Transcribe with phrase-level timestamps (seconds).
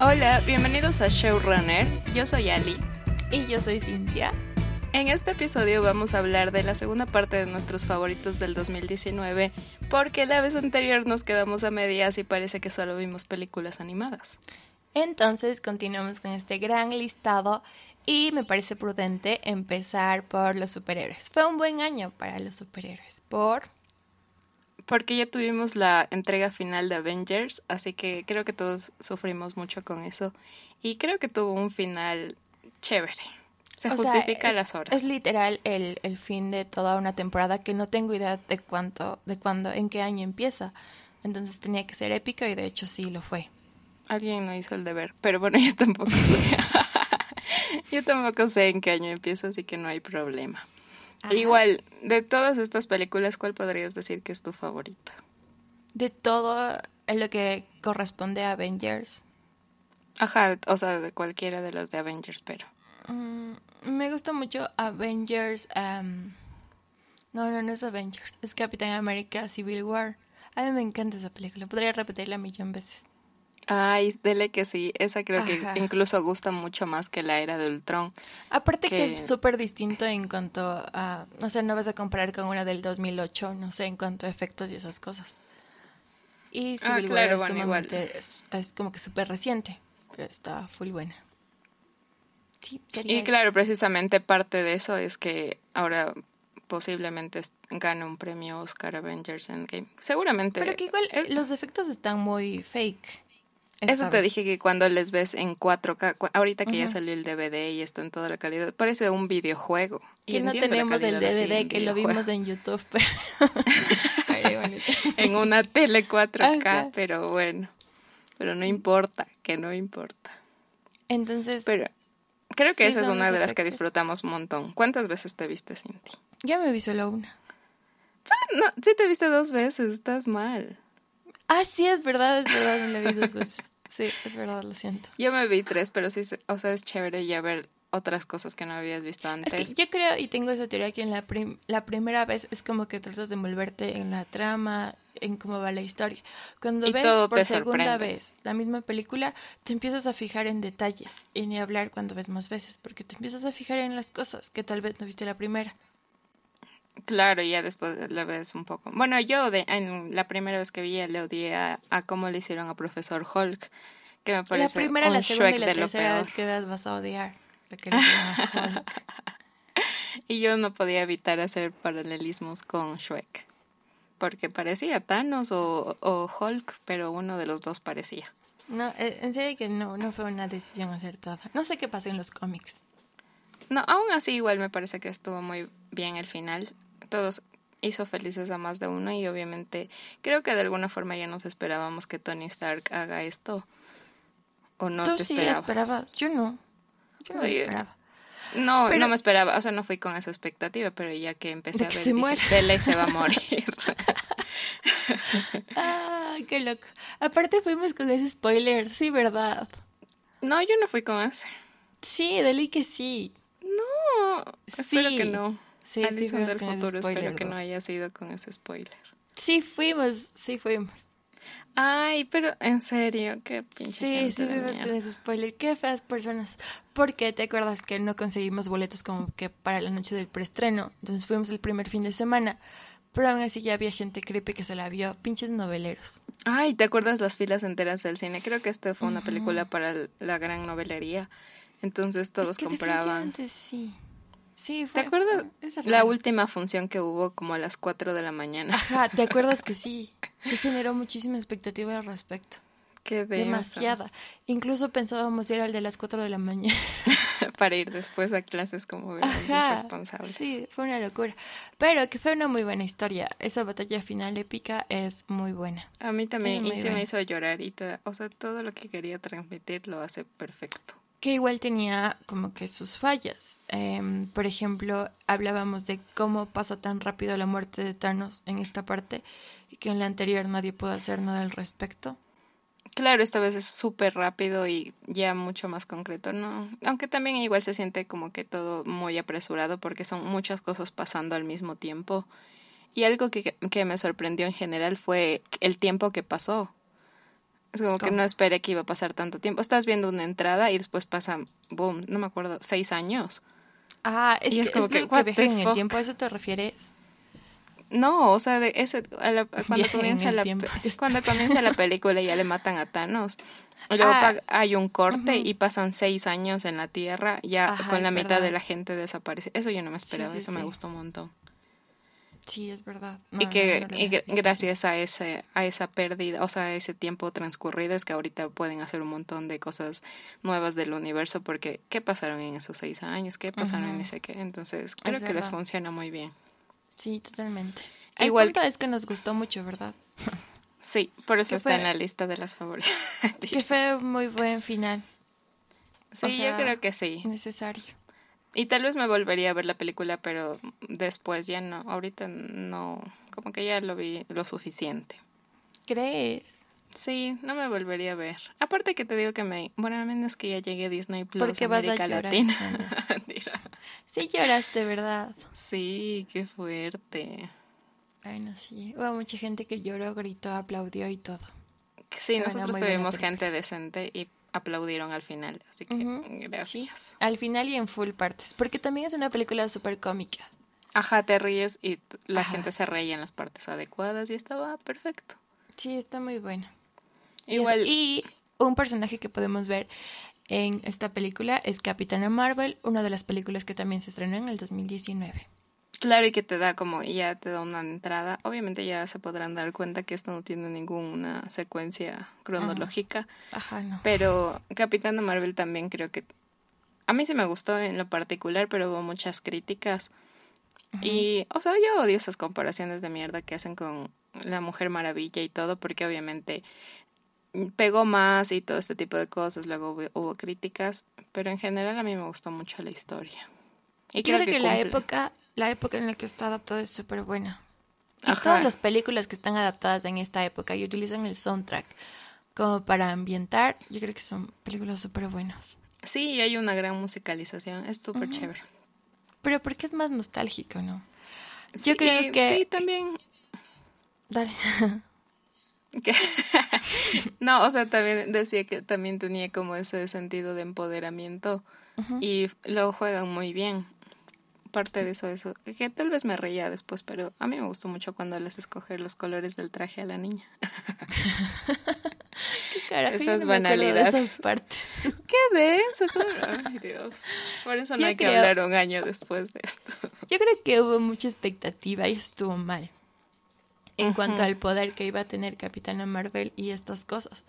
[0.00, 2.04] Hola, bienvenidos a Showrunner.
[2.14, 2.76] Yo soy Ali.
[3.32, 4.32] Y yo soy Cintia.
[4.92, 9.50] En este episodio vamos a hablar de la segunda parte de nuestros favoritos del 2019,
[9.90, 14.38] porque la vez anterior nos quedamos a medias y parece que solo vimos películas animadas.
[14.94, 17.64] Entonces continuamos con este gran listado
[18.06, 21.28] y me parece prudente empezar por los superhéroes.
[21.28, 23.64] Fue un buen año para los superhéroes, por...
[24.88, 29.84] Porque ya tuvimos la entrega final de Avengers, así que creo que todos sufrimos mucho
[29.84, 30.32] con eso.
[30.82, 32.36] Y creo que tuvo un final
[32.80, 33.12] chévere.
[33.76, 34.96] Se o justifica sea, es, las horas.
[34.96, 39.18] Es literal el, el, fin de toda una temporada que no tengo idea de cuánto,
[39.26, 40.72] de cuándo, en qué año empieza.
[41.22, 43.50] Entonces tenía que ser épico y de hecho sí lo fue.
[44.08, 46.56] Alguien no hizo el deber, pero bueno, yo tampoco sé.
[47.92, 50.66] yo tampoco sé en qué año empieza, así que no hay problema.
[51.22, 51.34] Ajá.
[51.34, 55.12] Igual, de todas estas películas, ¿cuál podrías decir que es tu favorita?
[55.94, 59.24] De todo lo que corresponde a Avengers.
[60.18, 62.66] Ajá, o sea, de cualquiera de los de Avengers, pero.
[63.08, 63.52] Mm,
[63.84, 65.68] me gusta mucho Avengers.
[65.76, 66.32] Um...
[67.32, 68.38] No, no, no es Avengers.
[68.42, 70.16] Es Capitán América Civil War.
[70.56, 71.66] A mí me encanta esa película.
[71.66, 73.08] Podría repetirla un millón de veces.
[73.68, 74.92] Ay, dele que sí.
[74.98, 75.74] Esa creo Ajá.
[75.74, 78.14] que incluso gusta mucho más que la era de Ultron.
[78.48, 81.26] Aparte que, que es súper distinto en cuanto a...
[81.38, 84.30] No sé, no vas a comparar con una del 2008, no sé, en cuanto a
[84.30, 85.36] efectos y esas cosas.
[86.50, 89.78] Y Civil ah, claro, War es, bueno, sumamente, es, es, como que súper reciente,
[90.16, 91.14] pero está full buena.
[92.60, 93.26] Sí, sería y eso.
[93.26, 96.14] claro, precisamente parte de eso es que ahora
[96.68, 99.86] posiblemente gane un premio Oscar Avengers Endgame.
[99.98, 100.60] Seguramente.
[100.60, 103.27] Pero que igual los efectos están muy fake.
[103.80, 104.22] Eso te vez.
[104.24, 106.78] dije que cuando les ves en 4K, ahorita que uh -huh.
[106.78, 110.00] ya salió el DVD y está en toda la calidad, parece un videojuego.
[110.26, 114.62] Que no tenemos el DVD, que lo vimos en YouTube, pero...
[115.16, 116.90] en una tele 4K, Ajá.
[116.92, 117.68] pero bueno.
[118.36, 120.30] Pero no importa, que no importa.
[121.08, 121.64] Entonces...
[121.64, 121.86] Pero
[122.54, 123.40] creo que sí esa es una de efectos.
[123.40, 124.72] las que disfrutamos un montón.
[124.72, 126.12] ¿Cuántas veces te viste, Cinti?
[126.42, 127.36] Ya me vi solo una.
[128.54, 130.78] No, sí te viste dos veces, estás mal.
[131.48, 133.72] Ah, sí, es verdad, es verdad, me vi dos veces.
[133.88, 135.08] Sí, es verdad, lo siento.
[135.18, 138.66] Yo me vi tres, pero sí, o sea, es chévere ya ver otras cosas que
[138.66, 139.54] no habías visto antes.
[139.54, 142.48] Es que yo creo y tengo esa teoría que en la, prim la primera vez
[142.50, 146.22] es como que tratas de envolverte en la trama, en cómo va la historia.
[146.60, 147.98] Cuando y ves por segunda sorprende.
[147.98, 149.34] vez la misma película,
[149.64, 153.14] te empiezas a fijar en detalles y ni hablar cuando ves más veces, porque te
[153.16, 155.74] empiezas a fijar en las cosas que tal vez no viste la primera.
[157.04, 158.90] Claro, ya después la ves un poco.
[158.92, 162.38] Bueno, yo de, en la primera vez que vi le odié a, a cómo le
[162.38, 163.70] hicieron a Profesor Hulk,
[164.24, 166.44] que me parece La primera, un la segunda Shrek y la de tercera vez que
[166.44, 167.34] veas vas a odiar.
[167.70, 168.92] Lo que le hicieron a Hulk.
[170.28, 173.46] y yo no podía evitar hacer paralelismos con Shrek,
[174.18, 178.32] porque parecía Thanos o, o Hulk, pero uno de los dos parecía.
[178.68, 181.40] No, eh, en serio que no, no fue una decisión acertada.
[181.54, 182.84] No sé qué pasó en los cómics.
[183.70, 186.68] No, aún así igual me parece que estuvo muy bien el final.
[187.08, 187.42] Todos
[187.80, 189.88] hizo felices a más de uno y obviamente
[190.22, 193.66] creo que de alguna forma ya nos esperábamos que Tony Stark haga esto.
[194.78, 195.58] ¿O no Tú te sí esperabas?
[195.58, 196.12] esperabas.
[196.12, 196.58] Yo no.
[197.20, 197.58] Yo no Sí.
[197.58, 197.94] esperaba.
[198.56, 201.50] No, Pero- no me esperaba, o sea, no fui con esa expectativa, pero ya que
[201.50, 202.42] empecé De a que ver, se dije, muera.
[202.62, 203.64] ley se va a morir.
[205.76, 206.86] Ay, qué loco.
[207.20, 209.68] Aparte fuimos con ese spoiler, sí, ¿verdad?
[210.40, 211.46] no, yo no fui con ese.
[212.00, 213.32] Sí, Deli que sí.
[213.62, 215.16] No, espero Sí.
[215.16, 215.58] que no.
[215.88, 218.92] Sí, sí Alison del futuro, espero que no haya sido con ese spoiler.
[219.34, 221.12] Sí fuimos, sí fuimos.
[221.74, 225.54] Ay, pero en serio, qué pinche Sí, sí fuimos con ese spoiler.
[225.54, 226.58] Qué feas personas.
[226.92, 230.92] Porque te acuerdas que no conseguimos boletos como que para la noche del preestreno.
[231.00, 232.58] Entonces fuimos el primer fin de semana.
[233.12, 235.16] Pero aún así ya había gente creepy que se la vio.
[235.22, 236.20] Pinches noveleros.
[236.44, 238.42] Ay, ¿te acuerdas las filas enteras del cine?
[238.42, 241.30] Creo que esta fue una película para la gran novelería.
[241.80, 243.30] Entonces todos Es que compraban.
[243.30, 243.48] definitivamente
[244.58, 244.78] Sí.
[244.78, 245.00] Sí, ¿Te fue.
[245.02, 248.74] acuerdas es la última función que hubo como a las 4 de la mañana?
[248.74, 250.12] Ajá, ¿te acuerdas que sí?
[250.42, 252.56] Se generó muchísima expectativa al respecto.
[253.04, 253.24] Qué.
[253.24, 254.10] Demasiada.
[254.46, 256.74] Incluso pensábamos ir al de las 4 de la mañana.
[257.56, 260.32] Para ir después a clases como responsables.
[260.34, 261.34] Sí, fue una locura.
[261.78, 263.28] Pero que fue una muy buena historia.
[263.38, 265.88] Esa batalla final épica es muy buena.
[266.00, 266.96] A mí también, y sí buena.
[266.96, 270.97] me hizo llorar y o sea, todo lo que quería transmitir lo hace perfecto.
[271.20, 273.58] Que igual tenía como que sus fallas.
[273.68, 278.84] Em, por ejemplo, hablábamos de cómo pasa tan rápido la muerte de Thanos en esta
[278.84, 279.24] parte
[279.70, 282.16] y que en la anterior nadie pudo hacer nada al respecto.
[282.94, 286.68] Claro, esta vez es súper rápido y ya mucho más concreto, ¿no?
[286.84, 291.36] Aunque también igual se siente como que todo muy apresurado porque son muchas cosas pasando
[291.36, 292.26] al mismo tiempo.
[292.94, 296.72] Y algo que, que me sorprendió en general fue el tiempo que pasó.
[297.72, 299.60] Es como que no esperé que iba a pasar tanto tiempo.
[299.60, 301.38] Estás viendo una entrada y después pasa,
[301.70, 303.42] boom, no me acuerdo, seis años.
[304.04, 305.06] Ah, es Y que es como que,
[305.42, 306.92] en el tiempo, ¿a eso te refieres?
[307.90, 310.66] No, o sea, de ese, a la- cuando Viaje comienza la tiempo,
[310.98, 313.36] cuando comienza la película y ya le matan a Thanos.
[313.90, 318.02] Luego Ah, hay un corte y pasan seis años en la Tierra, ya Ajá, con
[318.02, 318.42] la mitad verdad.
[318.42, 319.50] de la gente desaparece.
[319.54, 321.32] Eso yo no me esperaba, sí, eso me gustó un montón.
[322.48, 323.18] Sí, es verdad.
[323.30, 327.30] y que no, y gracias a ese a esa pérdida, o sea, a ese tiempo
[327.30, 330.02] transcurrido es que ahorita pueden hacer un montón de cosas
[330.42, 333.36] nuevas del universo porque ¿qué pasaron en esos seis años?
[333.38, 334.32] ¿Qué pasaron en ese qué?
[334.40, 336.32] Entonces creo Es que les funciona muy bien.
[336.94, 337.82] Sí, totalmente.
[338.18, 339.94] Igual punto es que nos gustó mucho, ¿verdad?
[340.80, 341.74] Sí, por eso ¿Qué está fue?
[341.74, 342.90] en la lista de las favoritas.
[343.50, 345.02] Que fue muy buen final,
[346.12, 347.20] Sí, o sea, yo creo que sí.
[347.26, 347.82] necesario.
[348.54, 351.84] Y tal vez me volvería a ver la película, pero después ya no.
[351.86, 353.02] Ahorita no,
[353.34, 355.16] como que ya lo vi lo suficiente.
[355.86, 356.64] ¿Crees?
[356.94, 358.38] Sí, no me volvería a ver.
[358.58, 361.66] Aparte que te digo que me, bueno, al menos que ya llegue Disney Plus Porque
[361.66, 362.24] vas a América llorar.
[362.24, 362.56] Latina.
[363.10, 363.52] Mentira.
[364.06, 365.34] Sí lloraste, ¿verdad?
[365.52, 367.50] sí, qué fuerte.
[368.24, 368.94] Bueno, sí.
[368.96, 371.46] Hubo mucha gente que lloró, gritó, aplaudió y todo.
[372.18, 376.68] Sí, nosotros tuvimos gente decente y aplaudieron al final, así que Ujú, gracias.
[376.68, 376.90] Sí,
[377.20, 378.54] al final y en full partes.
[378.54, 380.48] Porque también es una película súper cómica.
[380.94, 382.52] Ajá, te ríes y la Ajá.
[382.52, 385.34] gente se reía en las partes adecuadas y estaba perfecto.
[385.76, 386.72] Sí, está muy buena.
[387.46, 388.24] Y eso- Igual, Y
[388.58, 389.86] un personaje que podemos ver
[390.48, 394.48] en esta película es Capitana Marvel, una de las películas que también se estrenó en
[394.48, 395.46] el 2019.
[396.00, 398.38] Claro, y que te da como, ya te da una entrada.
[398.44, 404.00] Obviamente ya se podrán dar cuenta que esto no tiene ninguna secuencia cronológica, Ajá, no.
[404.04, 406.24] pero Capitana Marvel también creo que...
[407.06, 410.10] A mí sí me gustó en lo particular, pero hubo muchas críticas.
[411.02, 414.10] Y, o sea, yo odio esas comparaciones de mierda que hacen con
[414.44, 416.62] la Mujer Maravilla y todo, porque obviamente
[417.76, 419.66] pegó más y todo este tipo de cosas.
[419.66, 423.48] Luego hubo, hubo críticas, pero en general a mí me gustó mucho la historia.
[424.12, 424.88] Y Yo creo que, la cumple.
[424.88, 427.60] época, la época en la que está adaptada es súper buena.
[428.26, 428.42] Y Ajá.
[428.42, 431.86] todas las películas que están adaptadas en esta época y utilizan el soundtrack
[432.54, 435.78] como para ambientar, yo creo que son películas súper buenas.
[436.02, 438.60] Sí, hay una gran musicalización, es súper chévere.
[439.42, 441.00] Pero porque es más nostálgico, ¿no?
[441.74, 443.16] Sí, Yo creo que- Sí, también...
[444.28, 444.50] Dale.
[447.40, 451.62] no, o sea, también decía que también tenía como ese sentido de empoderamiento
[452.20, 453.86] y lo juegan muy bien.
[454.78, 457.88] Parte de eso, eso, que tal vez me reía después, pero a mí me gustó
[457.88, 460.44] mucho cuando les escoger los colores del traje a la niña.
[462.72, 463.16] ¿Qué carajo?
[463.16, 464.14] Esas no acuerdo de banalidades.
[464.14, 464.88] esas partes.
[465.26, 466.06] ¡Qué denso!
[466.46, 467.22] Ay, Dios.
[467.64, 469.92] Por eso no Yo hay que creo- hablar un año después de esto.
[470.30, 472.90] Yo creo que hubo mucha expectativa y estuvo mal.
[473.96, 474.42] En cuanto Ujú.
[474.44, 477.44] al poder que iba a tener Capitana Marvel y estas cosas.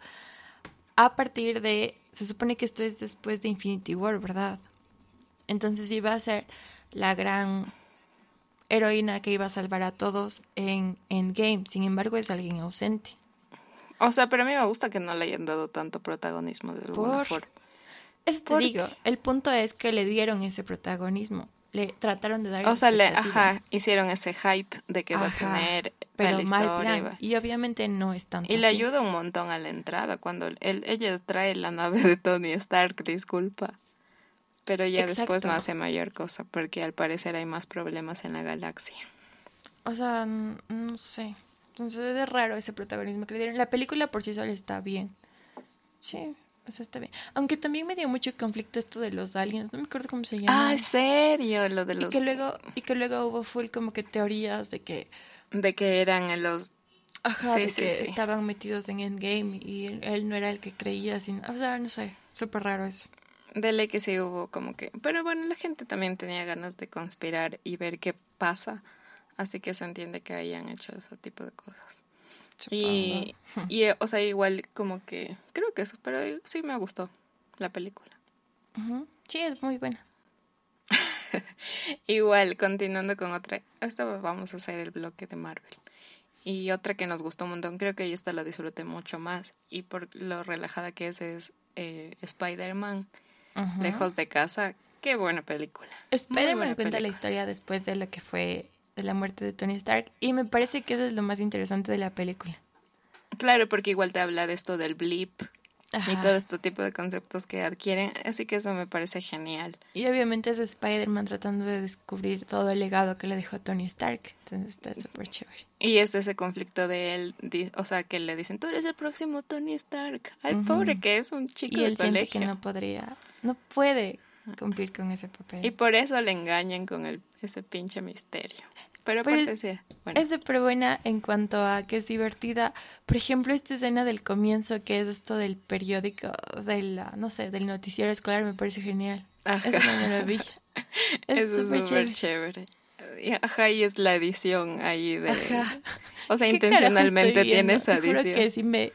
[0.95, 1.95] A partir de.
[2.11, 4.57] Se supone que esto es después de Infinity War, ¿verdad?
[5.47, 6.45] Entonces iba a ser
[6.91, 7.71] la gran
[8.69, 11.63] heroína que iba a salvar a todos en Endgame.
[11.67, 13.11] Sin embargo, es alguien ausente.
[13.99, 16.85] O sea, pero a mí me gusta que no le hayan dado tanto protagonismo de
[16.85, 17.47] alguna Por- forma.
[18.25, 18.87] Eso te digo.
[19.03, 21.47] El punto es que le dieron ese protagonismo.
[21.71, 25.29] Le trataron de dar O sea, le, ajá, hicieron ese hype de que va a
[25.29, 26.97] tener Pero tal mal historia.
[26.97, 27.13] y plan.
[27.13, 28.75] va- Y obviamente no es tanto Y le así.
[28.77, 33.03] ayuda un montón a la entrada cuando él, ella trae la nave de Tony Stark,
[33.03, 33.79] disculpa.
[34.69, 38.43] Pero ya después no hace mayor cosa porque al parecer hay más problemas en la
[38.43, 38.95] galaxia.
[39.83, 41.35] O sea, no sé.
[41.71, 43.57] Entonces es raro ese protagonismo que le dieron.
[43.57, 45.09] La película por sí sola está bien.
[45.99, 46.35] Sí,
[46.67, 47.11] o sea, está bien.
[47.33, 49.73] Aunque también me dio mucho conflicto esto de los aliens.
[49.73, 50.69] No me acuerdo cómo se llama.
[50.69, 51.67] Ah, ¿en serio?
[51.69, 52.13] Lo de y los...
[52.13, 55.07] que luego y que luego hubo full como que teorías de que
[55.51, 56.71] De que eran los...
[57.23, 58.03] ajá, Sí, de sí, que sí.
[58.03, 61.79] estaban metidos en Endgame y él, él no era el que creía, sino, o sea,
[61.79, 63.09] no sé, súper raro eso.
[63.55, 64.91] De ley que sí hubo como que...
[65.01, 68.83] Pero bueno, la gente también tenía ganas de conspirar y ver qué pasa.
[69.37, 72.03] Así que se entiende que hayan hecho ese tipo de cosas.
[72.69, 73.35] Y,
[73.69, 75.37] y, o sea, igual como que...
[75.53, 77.09] Creo que eso, pero sí me gustó
[77.57, 78.09] la película.
[79.27, 80.05] Sí, es muy buena.
[82.07, 85.73] Igual, continuando con otra, esta vamos a hacer el bloque de Marvel.
[86.43, 89.53] Y otra que nos gustó un montón, creo que esta la disfruté mucho más.
[89.69, 93.07] Y por lo relajada que es, es eh, Spider-Man,
[93.81, 94.75] Lejos de Casa.
[95.01, 95.89] Qué buena película.
[96.11, 100.11] Spider-Man cuenta la historia después de lo que fue de la muerte de Tony Stark
[100.19, 102.57] y me parece que eso es lo más interesante de la película.
[103.37, 105.41] Claro, porque igual te habla de esto del blip,
[105.93, 109.75] y todo este tipo de conceptos que adquieren, así que eso me parece genial.
[109.93, 114.21] Y obviamente es Spider-Man tratando de descubrir todo el legado que le dejó Tony Stark,
[114.43, 115.65] entonces está súper chévere.
[115.79, 117.35] Y es ese conflicto de él,
[117.75, 121.31] o sea, que le dicen, tú eres el próximo Tony Stark, al pobre que es
[121.31, 124.19] un chico y él siente que no podría, no puede
[124.57, 125.65] cumplir con ese papel.
[125.65, 128.65] Y por eso le engañan con el, ese pinche misterio.
[129.09, 129.61] Pero, Pero es,
[130.03, 130.21] bueno.
[130.21, 132.75] es súper buena en cuanto a que es divertida.
[133.07, 136.31] Por ejemplo, esta escena del comienzo, que es esto del periódico,
[136.63, 139.25] de la, no sé, del noticiero escolar, me parece genial.
[139.45, 140.61] Es una maravilla.
[141.25, 142.67] Es súper chévere.
[143.41, 145.31] Ajá, y es la edición ahí de...
[146.27, 148.23] O sea, intencionalmente tiene esa edición.
[148.23, 148.93] que sí me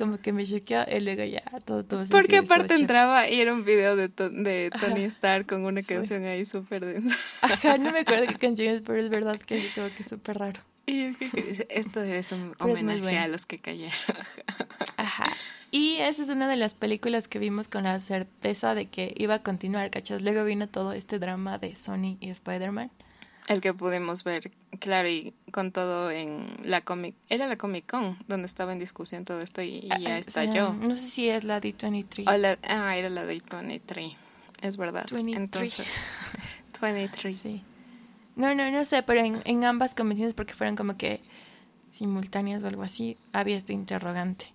[0.00, 3.66] como que me choqueó y luego ya todo todo Porque aparte entraba y era un
[3.66, 7.14] video de, de Tony Stark con una canción ahí súper densa.
[7.42, 10.38] Ajá, no me acuerdo qué canción es, pero es verdad que es como que súper
[10.38, 10.60] raro.
[10.86, 11.12] Y
[11.68, 13.92] esto es un homenaje a los que cayeron.
[14.96, 15.30] Ajá.
[15.70, 19.34] Y esa es una de las películas que vimos con la certeza de que iba
[19.34, 20.22] a continuar, ¿cachas?
[20.22, 22.90] Luego vino todo este drama de Sony y Spider-Man.
[23.50, 27.16] El que pudimos ver, claro, y con todo en la Comic...
[27.28, 30.72] Era la Comic Con, donde estaba en discusión todo esto y, ah, ya estalló.
[30.72, 32.58] no sé si es la D23.
[32.62, 34.16] ah, era la D23,
[34.62, 35.04] es verdad.
[35.10, 35.36] 23.
[35.36, 35.86] Entonces,
[36.80, 37.36] 23.
[37.36, 37.64] Sí.
[38.36, 41.20] No, no, no sé, pero en, en ambas convenciones, porque fueron como que
[41.88, 44.52] simultáneas o algo así, había este interrogante.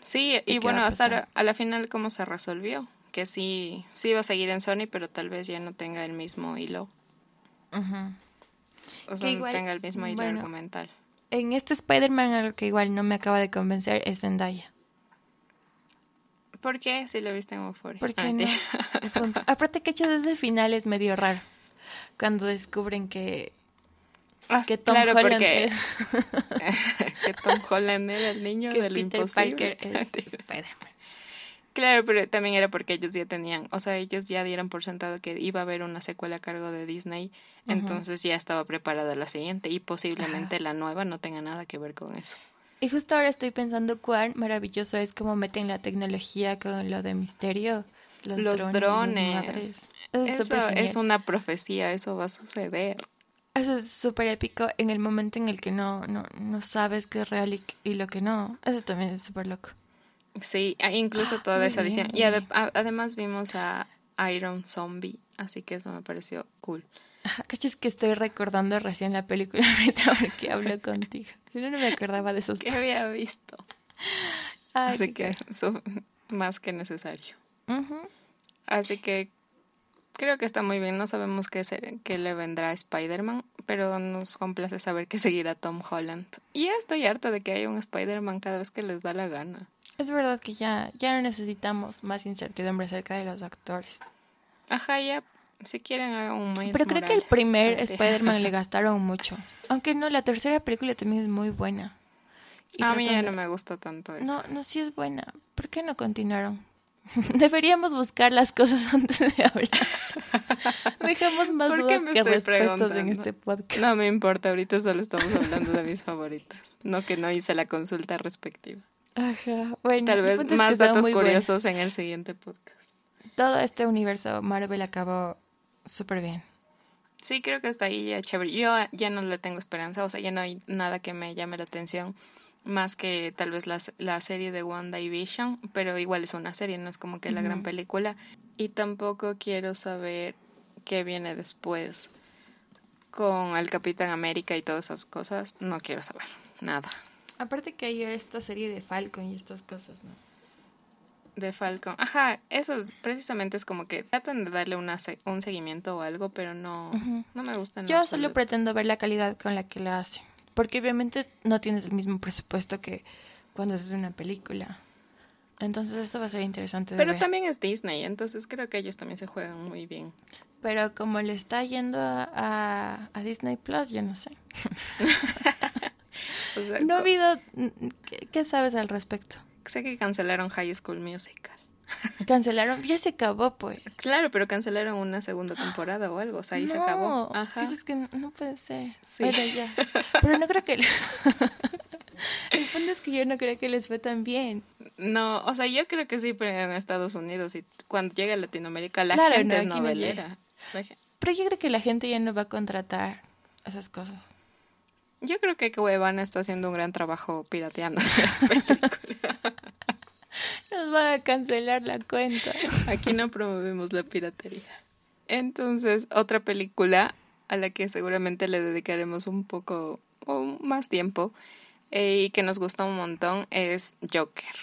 [0.00, 2.88] Sí, y bueno, hasta a la final, ¿cómo se resolvió?
[3.12, 6.14] Que sí, sí iba a seguir en Sony, pero tal vez ya no tenga el
[6.14, 6.88] mismo hilo.
[9.08, 10.88] O sea, no tenga el mismo hilo argumental.
[11.30, 14.70] En este Spider-Man algo que igual no me acaba de convencer es Zendaya.
[16.60, 17.08] ¿Por qué?
[17.08, 17.98] Si lo viste en Euphoria.
[17.98, 19.32] Porque ah, no.
[19.46, 21.40] Aparte que desde final es medio raro.
[22.18, 23.52] Cuando descubren que
[24.48, 25.96] ah, que Tom Holland es
[27.24, 30.91] que Tom Holland era el niño que del Peter Parker es Spider-Man.
[31.72, 35.20] Claro, pero también era porque ellos ya tenían, o sea, ellos ya dieron por sentado
[35.20, 37.32] que iba a haber una secuela a cargo de Disney,
[37.66, 41.94] entonces ya estaba preparada la siguiente y posiblemente la nueva no tenga nada que ver
[41.94, 42.36] con eso.
[42.80, 47.14] Y justo ahora estoy pensando cuán maravilloso es cómo meten la tecnología con lo de
[47.14, 47.84] misterio.
[48.24, 49.88] Los, drones.
[50.12, 52.96] Eso, es una profecía, eso va a suceder.
[53.54, 57.22] Eso es súper épico en el momento en el que no, no, no sabes qué
[57.22, 58.58] es real y, y lo que no.
[58.64, 59.70] Eso también es súper loco.
[60.40, 62.08] Sí, incluso ah, toda esa edición.
[62.14, 63.86] Y además vimos a
[64.30, 66.84] Iron Zombie, así que eso me pareció cool.
[67.46, 71.30] Cachis que estoy recordando recién la película ahorita porque hablo contigo.
[71.54, 73.56] Yo no me acordaba de esos Que había visto.
[74.74, 75.80] así que eso
[76.30, 77.36] más que necesario.
[78.66, 79.28] Así que
[80.14, 80.98] creo que está muy bien.
[80.98, 81.62] No sabemos qué,
[82.02, 86.26] qué le vendrá a Spider-Man, pero nos complace saber que seguirá Tom Holland.
[86.52, 89.28] Y ya estoy harta de que haya un Spider-Man cada vez que les da la
[89.28, 89.68] gana.
[89.98, 94.00] Es verdad que ya, ya no necesitamos más incertidumbre acerca de los actores.
[94.68, 95.22] Ajá, ya,
[95.64, 99.36] si quieren hagan un Pero creo que el primer Spider-Man le gastaron mucho.
[99.68, 101.96] Aunque no, la tercera película también es muy buena.
[102.80, 104.24] a mí ya no me gusta tanto eso.
[104.24, 105.24] No, no, sí es buena.
[105.54, 106.64] ¿Por qué no continuaron?
[107.34, 109.68] Deberíamos buscar las cosas antes de hablar.
[111.00, 113.80] Dejamos más dudas que respuestas en este podcast.
[113.80, 116.78] No me importa, ahorita solo estamos hablando de mis favoritas.
[116.82, 118.80] No que no hice la consulta respectiva.
[119.14, 120.06] Ajá, bueno.
[120.06, 122.80] Tal vez más datos curiosos en el siguiente podcast.
[123.34, 125.36] Todo este universo Marvel acabó
[125.84, 126.42] súper bien.
[127.20, 128.52] Sí, creo que está ahí ya chévere.
[128.52, 131.56] Yo ya no le tengo esperanza, o sea, ya no hay nada que me llame
[131.56, 132.14] la atención
[132.64, 136.88] más que tal vez la, la serie de WandaVision, pero igual es una serie, no
[136.88, 138.16] es como que la gran película.
[138.56, 140.34] Y tampoco quiero saber
[140.84, 142.08] qué viene después
[143.10, 145.54] con el Capitán América y todas esas cosas.
[145.60, 146.26] No quiero saber
[146.60, 146.88] nada.
[147.42, 150.10] Aparte que hay esta serie de Falcon y estas cosas, ¿no?
[151.34, 151.96] De Falcon.
[151.98, 156.54] Ajá, eso precisamente es como que tratan de darle una un seguimiento o algo, pero
[156.54, 156.92] no,
[157.34, 157.82] no me gusta.
[157.82, 160.22] Yo solo pretendo ver la calidad con la que la hacen.
[160.54, 163.02] Porque obviamente no tienes el mismo presupuesto que
[163.54, 164.78] cuando haces una película.
[165.58, 166.94] Entonces eso va a ser interesante.
[166.96, 170.12] Pero también es Disney, entonces creo que ellos también se juegan muy bien.
[170.60, 174.30] Pero como le está yendo a, a Disney Plus, yo no sé.
[176.86, 177.40] no ha habido...
[178.30, 179.36] ¿Qué, sabes al respecto?
[179.66, 181.56] Sé que cancelaron High School Musical.
[182.26, 183.82] Cancelaron, ya se acabó pues.
[183.98, 187.30] Claro, pero cancelaron una segunda temporada o algo, o sea, ahí se acabó.
[187.34, 187.62] Ajá.
[187.64, 188.94] Es que no puede ser.
[189.06, 189.24] Sí.
[189.54, 189.72] ya.
[190.22, 190.80] Pero no creo que...
[192.50, 194.62] El punto es que yo no creo que les fue tan bien.
[194.96, 198.36] No, o sea, yo creo que sí, pero en Estados Unidos y cuando llega a
[198.36, 200.38] Latinoamérica la gente es novelera.
[201.18, 203.22] Pero yo creo que la gente ya no va a contratar
[203.64, 204.26] esas cosas.
[205.22, 209.40] Yo creo que Cuevana está haciendo un gran trabajo pirateando las películas.
[210.70, 212.52] no nos van a cancelar la cuenta.
[212.88, 214.60] Aquí no promovemos la piratería.
[215.28, 217.14] Entonces, otra película
[217.48, 221.32] a la que seguramente le dedicaremos un poco o más tiempo
[221.90, 224.54] eh, y que nos gustó un montón es Joker.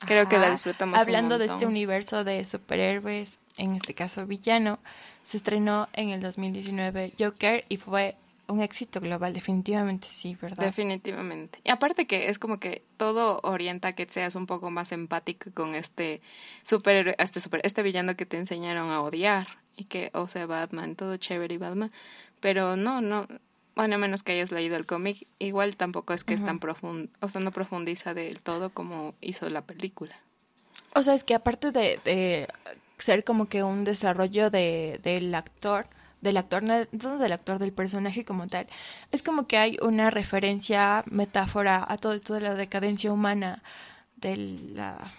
[0.00, 0.98] Creo que la disfrutamos.
[0.98, 4.78] Hablando de este universo de superhéroes, en este caso villano,
[5.22, 8.16] se estrenó en el 2019 Joker y fue
[8.48, 10.64] un éxito global, definitivamente sí, ¿verdad?
[10.64, 11.60] Definitivamente.
[11.64, 15.50] Y aparte que es como que todo orienta a que seas un poco más empático
[15.54, 16.20] con este
[16.62, 19.46] superhéroe, este super, este villano que te enseñaron a odiar
[19.76, 21.90] y que, o sea, Batman, todo chévere y Batman,
[22.40, 23.26] pero no, no,
[23.74, 27.10] bueno, a menos que hayas leído el cómic, igual tampoco es que es tan profundo,
[27.20, 30.16] o sea, no profundiza del todo como hizo la película.
[30.94, 32.48] O sea, es que aparte de, de
[32.98, 35.86] ser como que un desarrollo de, del actor,
[36.24, 38.66] del actor, no del actor, del personaje como tal,
[39.12, 43.62] es como que hay una referencia, metáfora a todo esto de la decadencia humana,
[44.16, 44.36] de
[44.74, 45.12] la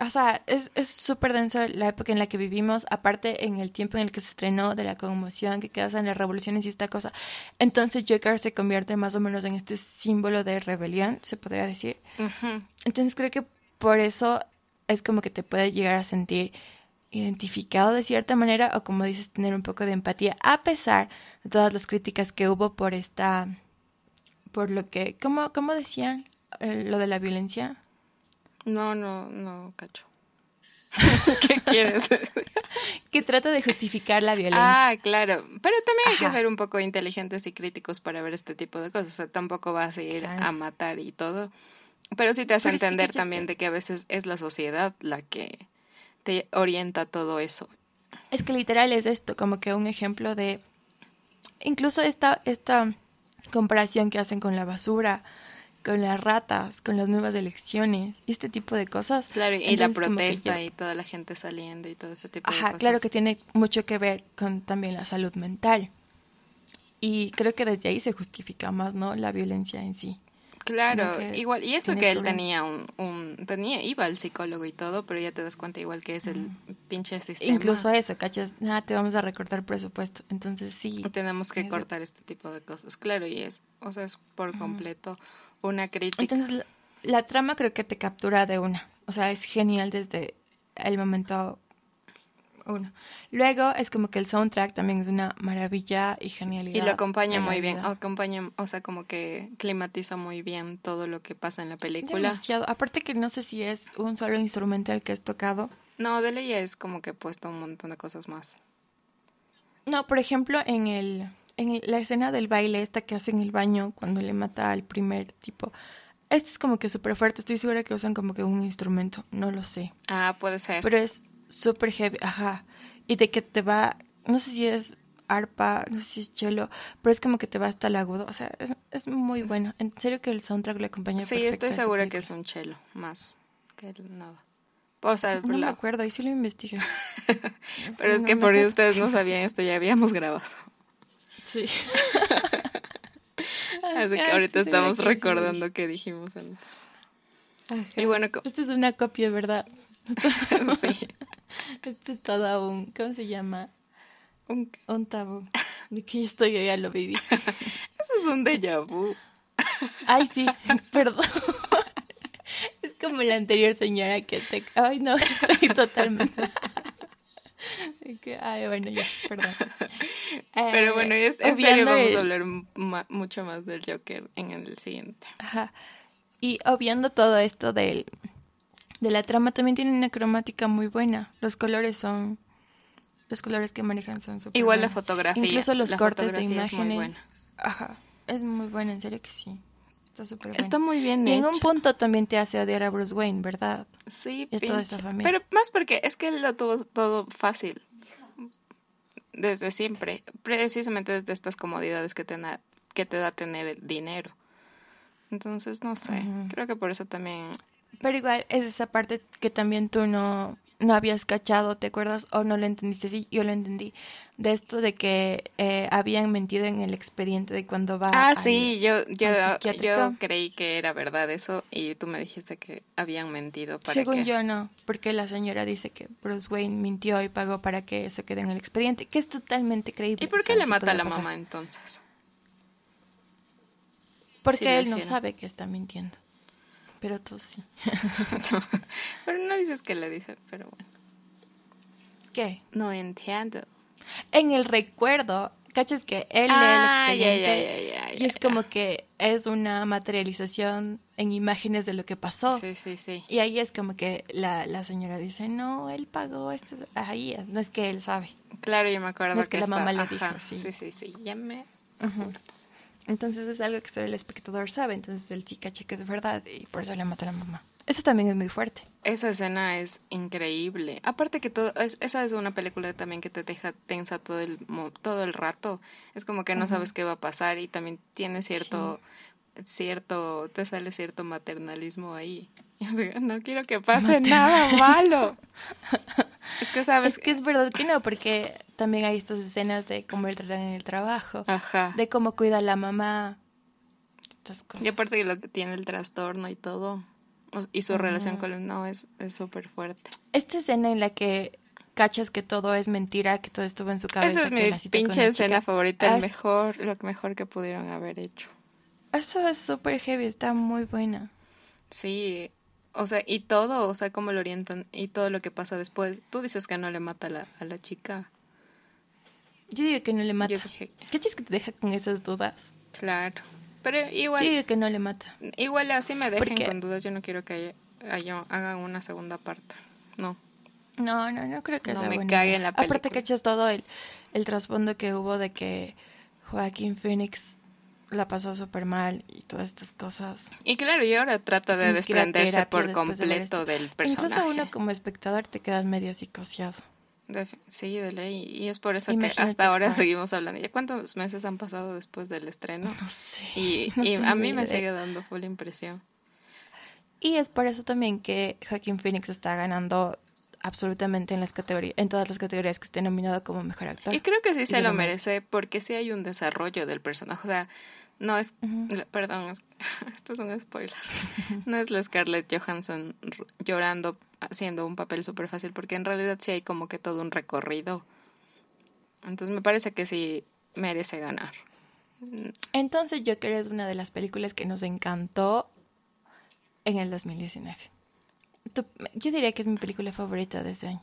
[0.00, 3.96] o sea, es súper denso la época en la que vivimos, aparte en el tiempo
[3.96, 6.88] en el que se estrenó, de la conmoción que queda en las revoluciones y esta
[6.88, 7.12] cosa.
[7.60, 11.96] Entonces Joker se convierte más o menos en este símbolo de rebelión, se podría decir.
[12.84, 13.44] Entonces creo que
[13.78, 14.40] por eso
[14.88, 16.52] es como que te puede llegar a sentir
[17.12, 21.08] identificado de cierta manera o como dices, tener un poco de empatía, a pesar
[21.44, 23.46] de todas las críticas que hubo por esta,
[24.50, 26.26] por lo que, ¿cómo, cómo decían?
[26.58, 27.76] Eh, lo de la violencia.
[28.64, 30.06] No, no, no, cacho.
[31.48, 32.08] ¿Qué quieres
[33.10, 34.88] que trata de justificar la violencia.
[34.88, 35.46] Ah, claro.
[35.62, 38.90] Pero también hay que ser un poco inteligentes y críticos para ver este tipo de
[38.90, 39.08] cosas.
[39.08, 41.50] O sea, tampoco vas a ir a matar y todo.
[42.14, 45.66] Pero sí te hace entender también de que a veces es la sociedad la que
[46.22, 47.68] te orienta todo eso.
[48.30, 50.60] Es que literal es esto, como que un ejemplo de.
[51.62, 52.94] Incluso esta, esta
[53.52, 55.22] comparación que hacen con la basura
[55.82, 59.28] con las ratas, con las nuevas elecciones y este tipo de cosas.
[59.28, 62.70] Claro, y la protesta y toda la gente saliendo y todo ese tipo de cosas.
[62.70, 65.90] Ajá, claro que tiene mucho que ver con también la salud mental.
[67.00, 69.16] Y creo que desde ahí se justifica más, ¿no?
[69.16, 70.20] La violencia en sí.
[70.64, 75.06] Claro, igual, y eso que él tenía un, un, tenía, iba al psicólogo y todo,
[75.06, 76.50] pero ya te das cuenta igual que es el
[76.88, 77.52] pinche sistema.
[77.52, 81.02] Incluso eso, cachas, nada, te vamos a recortar presupuesto, entonces sí.
[81.12, 85.16] Tenemos que cortar este tipo de cosas, claro, y es, o sea, es por completo
[85.62, 86.22] una crítica.
[86.22, 86.64] Entonces,
[87.02, 88.88] la, trama creo que te captura de una.
[89.06, 90.34] O sea, es genial desde
[90.76, 91.58] el momento
[92.66, 92.92] uno.
[93.30, 96.82] Luego es como que el soundtrack también es una maravilla y genialidad.
[96.82, 101.22] Y lo acompaña muy bien, acompaña, o sea, como que climatiza muy bien todo lo
[101.22, 102.20] que pasa en la película.
[102.20, 102.68] Demasiado.
[102.68, 105.70] Aparte que no sé si es un solo instrumental que es tocado.
[105.98, 108.60] No, de ley es como que he puesto un montón de cosas más.
[109.86, 113.50] No, por ejemplo, en el en la escena del baile esta que hace en el
[113.50, 115.72] baño cuando le mata al primer tipo.
[116.30, 119.50] Este es como que súper fuerte, estoy segura que usan como que un instrumento, no
[119.50, 119.92] lo sé.
[120.08, 120.82] Ah, puede ser.
[120.82, 122.64] Pero es súper heavy, ajá.
[123.06, 124.96] Y de que te va, no sé si es
[125.28, 126.68] arpa, no sé si es cello,
[127.00, 128.50] pero es como que te va hasta el agudo, o sea,
[128.90, 129.74] es, muy bueno.
[129.78, 133.36] En serio que el soundtrack le acompaña Sí, estoy segura que es un cello, más
[133.76, 134.44] que nada.
[135.00, 136.78] O sea, no me acuerdo, ahí sí lo investigué.
[137.98, 140.44] pero es que por eso ustedes no sabían esto, ya habíamos grabado.
[141.46, 141.64] Sí.
[143.96, 146.58] Así que ahorita estamos recordando que dijimos antes.
[147.96, 149.66] Y bueno, esto es una copia, ¿verdad?
[150.80, 151.08] sí.
[151.82, 153.70] Esto es todo un, ¿cómo se llama?
[154.48, 155.46] Un, un tabú.
[155.90, 157.14] De que yo estoy, yo ya lo viví.
[157.34, 159.14] Eso es un déjà vu.
[160.06, 160.46] Ay, sí,
[160.90, 161.24] perdón.
[162.82, 164.64] Es como la anterior señora que te...
[164.74, 166.42] Ay, no, estoy totalmente...
[168.40, 169.50] Ay, bueno, ya, perdón.
[170.52, 172.44] Pero bueno, en serio vamos a hablar
[173.08, 175.26] mucho más del Joker en el siguiente.
[175.38, 175.72] Ajá.
[176.40, 178.06] Y obviando todo esto del,
[179.02, 181.32] de la trama, también tiene una cromática muy buena.
[181.40, 182.38] Los colores son...
[183.28, 185.44] Los colores que manejan son súper Igual la fotografía.
[185.44, 187.16] Incluso los cortes de imágenes.
[187.16, 187.24] Es
[187.56, 187.96] Ajá.
[188.28, 189.58] Es muy buena, en serio que sí.
[190.04, 190.62] Está súper buena.
[190.62, 193.86] Está muy bien Y en un punto también te hace odiar a Bruce Wayne, ¿verdad?
[194.06, 195.24] Sí, y toda esa familia.
[195.24, 197.82] Pero más porque es que él lo tuvo todo fácil
[199.32, 202.38] desde siempre, precisamente desde estas comodidades que te,
[202.94, 204.30] que te da tener dinero.
[205.32, 207.46] Entonces, no sé, creo que por eso también...
[208.00, 212.26] Pero igual es esa parte que también tú no, no habías cachado, ¿te acuerdas?
[212.30, 213.94] O no lo entendiste, sí, yo lo entendí.
[214.36, 218.10] De esto de que eh, habían mentido en el expediente de cuando va.
[218.12, 219.30] Ah, sí, yo, yo,
[219.80, 224.24] yo creí que era verdad eso y tú me dijiste que habían mentido para Según
[224.24, 228.24] yo no, porque la señora dice que Bruce Wayne mintió y pagó para que eso
[228.24, 230.24] quede en el expediente, que es totalmente creíble.
[230.24, 232.00] ¿Y por qué le mata a la mamá entonces?
[234.42, 236.18] Porque él no sabe que está mintiendo.
[237.02, 237.62] Pero tú sí.
[239.26, 240.86] pero no dices que le dice, pero bueno.
[242.32, 242.62] ¿Qué?
[242.72, 243.60] No entiendo.
[244.32, 247.42] En el recuerdo, ¿cachas que él lee el Ah, expediente?
[247.42, 252.16] ya, ya, ya, y es como que es una materialización en imágenes de lo que
[252.16, 252.58] pasó.
[252.58, 253.22] Sí, sí, sí.
[253.28, 256.76] Y ahí es como que la, la señora dice, no, él pagó esto.
[256.94, 258.30] Ahí es, no es que él sabe.
[258.60, 260.56] Claro, yo me acuerdo No es que la está- mamá le ajá, dijo, sí.
[260.56, 261.14] Sí, sí, sí.
[261.22, 261.64] Ya me.
[263.06, 264.94] Entonces es algo que solo el espectador sabe.
[264.94, 267.62] Entonces él sí cacha que es verdad y por eso le mata a la mamá.
[267.84, 268.82] Eso también es muy fuerte.
[269.02, 271.00] Esa escena es increíble.
[271.02, 274.58] Aparte que todo, es- esa es una película también que te deja tensa todo el
[275.02, 275.80] todo el rato.
[276.14, 279.00] Es como que no sabes qué va a pasar y también tiene cierto
[279.64, 282.50] cierto te sale cierto maternalismo ahí.
[283.20, 285.36] No quiero que pase nada malo.
[286.60, 290.04] es que sabes Es que es verdad que no, porque también hay estas escenas de
[290.04, 291.92] cómo él tratan en el trabajo, ajá.
[291.96, 293.38] de cómo cuida a la mamá,
[294.30, 294.84] estas cosas.
[294.84, 297.04] Y aparte que lo que tiene el trastorno y todo
[297.72, 300.02] y su relación con él no es es súper fuerte.
[300.32, 301.58] Esta escena en la que
[301.94, 304.70] cachas que todo es mentira, que todo estuvo en su cabeza, Esa es que mi
[304.70, 305.60] la pinche escena chica.
[305.62, 308.48] favorita, Ah, el es- mejor, lo mejor que pudieron haber hecho.
[309.12, 311.30] Eso es súper heavy, está muy buena.
[311.90, 312.50] Sí,
[312.94, 316.20] o sea, y todo, o sea, cómo lo orientan y todo lo que pasa después.
[316.30, 318.30] Tú dices que no le mata a la, a la chica.
[319.70, 320.54] Yo digo que no le mata.
[320.54, 322.74] Yo dije, ¿Cachas que te deja con esas dudas?
[322.98, 323.42] claro.
[323.82, 325.34] Pero igual, Yo digo que no le mata.
[325.56, 327.02] igual así me dejen con dudas.
[327.02, 327.74] Yo no quiero que haya,
[328.14, 329.74] haya- hagan una segunda parte.
[330.16, 330.36] No.
[330.98, 332.56] No, no, no creo que No sea me buena cague idea.
[332.58, 333.20] en la Aparte película.
[333.20, 333.82] cachas todo el,
[334.34, 335.96] el trasfondo que hubo de que
[336.44, 337.58] Joaquín Phoenix
[338.12, 340.50] la pasó súper mal y todas estas cosas.
[340.64, 344.12] Y claro, y ahora trata de desprenderse por de completo del personaje.
[344.34, 346.74] Incluso uno como espectador te quedas medio psicoseado.
[347.28, 348.42] De- sí, de ley.
[348.44, 349.96] Y es por eso Imagínate que hasta ahora actuar.
[349.96, 350.60] seguimos hablando.
[350.60, 352.92] ¿Ya cuántos meses han pasado después del estreno?
[353.00, 353.58] No sé.
[353.60, 356.02] Y, no y a mí me sigue dando full impresión.
[357.20, 360.18] Y es por eso también que Joaquín Phoenix está ganando
[360.62, 364.14] absolutamente en las categorías, en todas las categorías que esté nominado como mejor actor.
[364.14, 365.30] Y creo que sí se, se lo merece.
[365.30, 367.40] merece porque sí hay un desarrollo del personaje.
[367.42, 367.68] O sea,
[368.18, 368.54] no es,
[369.10, 369.62] perdón, es-
[370.14, 370.94] esto es un spoiler.
[371.66, 373.14] No es la Scarlett Johansson
[373.64, 377.30] llorando haciendo un papel súper fácil porque en realidad sí hay como que todo un
[377.30, 378.04] recorrido.
[379.24, 380.44] Entonces me parece que sí
[380.74, 381.52] merece ganar.
[382.72, 385.68] Entonces Joker es una de las películas que nos encantó
[386.84, 387.76] en el 2019.
[388.72, 391.02] Tú- yo diría que es mi película favorita de ese año.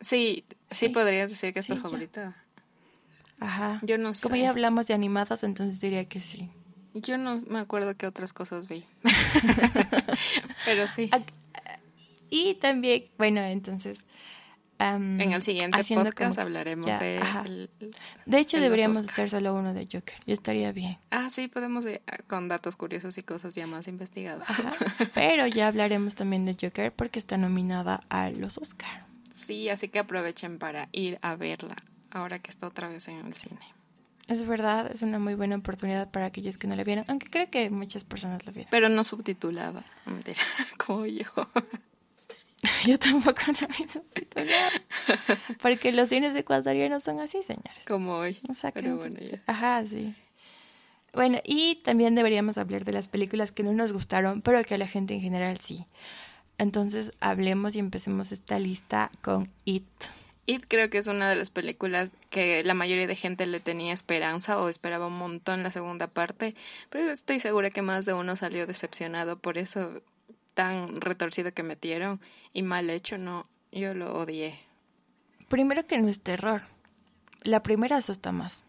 [0.00, 0.88] Sí, sí, Sí.
[0.90, 1.82] podrías decir que es Sí, tu ya.
[1.82, 2.36] favorita.
[3.40, 3.80] Ajá.
[3.82, 4.22] Yo no sé.
[4.22, 6.50] Como ya hablamos de animadas, entonces diría que sí.
[6.94, 8.84] Yo no me acuerdo qué otras cosas vi.
[10.64, 11.10] Pero sí.
[12.30, 14.00] Y también, bueno, entonces...
[14.78, 17.20] En el siguiente podcast que hablaremos ya, de...
[17.46, 17.70] el-
[18.26, 20.16] De hecho, deberíamos hacer solo uno de Joker.
[20.26, 20.98] Y estaría bien.
[21.10, 24.48] Ah, sí, podemos ir con datos curiosos y cosas ya más investigadas.
[24.50, 24.70] Ajá.
[25.14, 29.04] Pero ya hablaremos también de Joker porque está nominada a los Oscar.
[29.30, 31.76] Sí, así que aprovechen para ir a verla
[32.10, 33.60] ahora que está otra vez en el cine.
[34.28, 37.48] Es verdad, es una muy buena oportunidad para aquellos que no la vieron, aunque creo
[37.48, 38.68] que muchas personas la vieron.
[38.70, 39.84] Pero no subtitulada.
[40.04, 40.40] Mentira,
[40.84, 41.24] como yo.
[42.86, 44.70] Yo tampoco la vi subtitulada.
[45.60, 47.84] Porque los cines ecuatorianos son así, señores.
[47.86, 48.38] Como hoy.
[48.74, 49.32] Pero bueno, subtítulos.
[49.32, 49.42] ya.
[49.46, 50.14] Ajá, sí.
[51.12, 54.78] Bueno, y también deberíamos hablar de las películas que no nos gustaron, pero que a
[54.78, 55.86] la gente en general sí.
[56.58, 59.84] Entonces, hablemos y empecemos esta lista con It.
[60.46, 63.92] It creo que es una de las películas que la mayoría de gente le tenía
[63.92, 66.54] esperanza o esperaba un montón la segunda parte,
[66.88, 70.02] pero estoy segura que más de uno salió decepcionado por eso
[70.56, 72.18] tan retorcido que metieron
[72.54, 74.58] y mal hecho, no, yo lo odié.
[75.48, 76.62] Primero que no es terror.
[77.44, 78.64] La primera asusta más.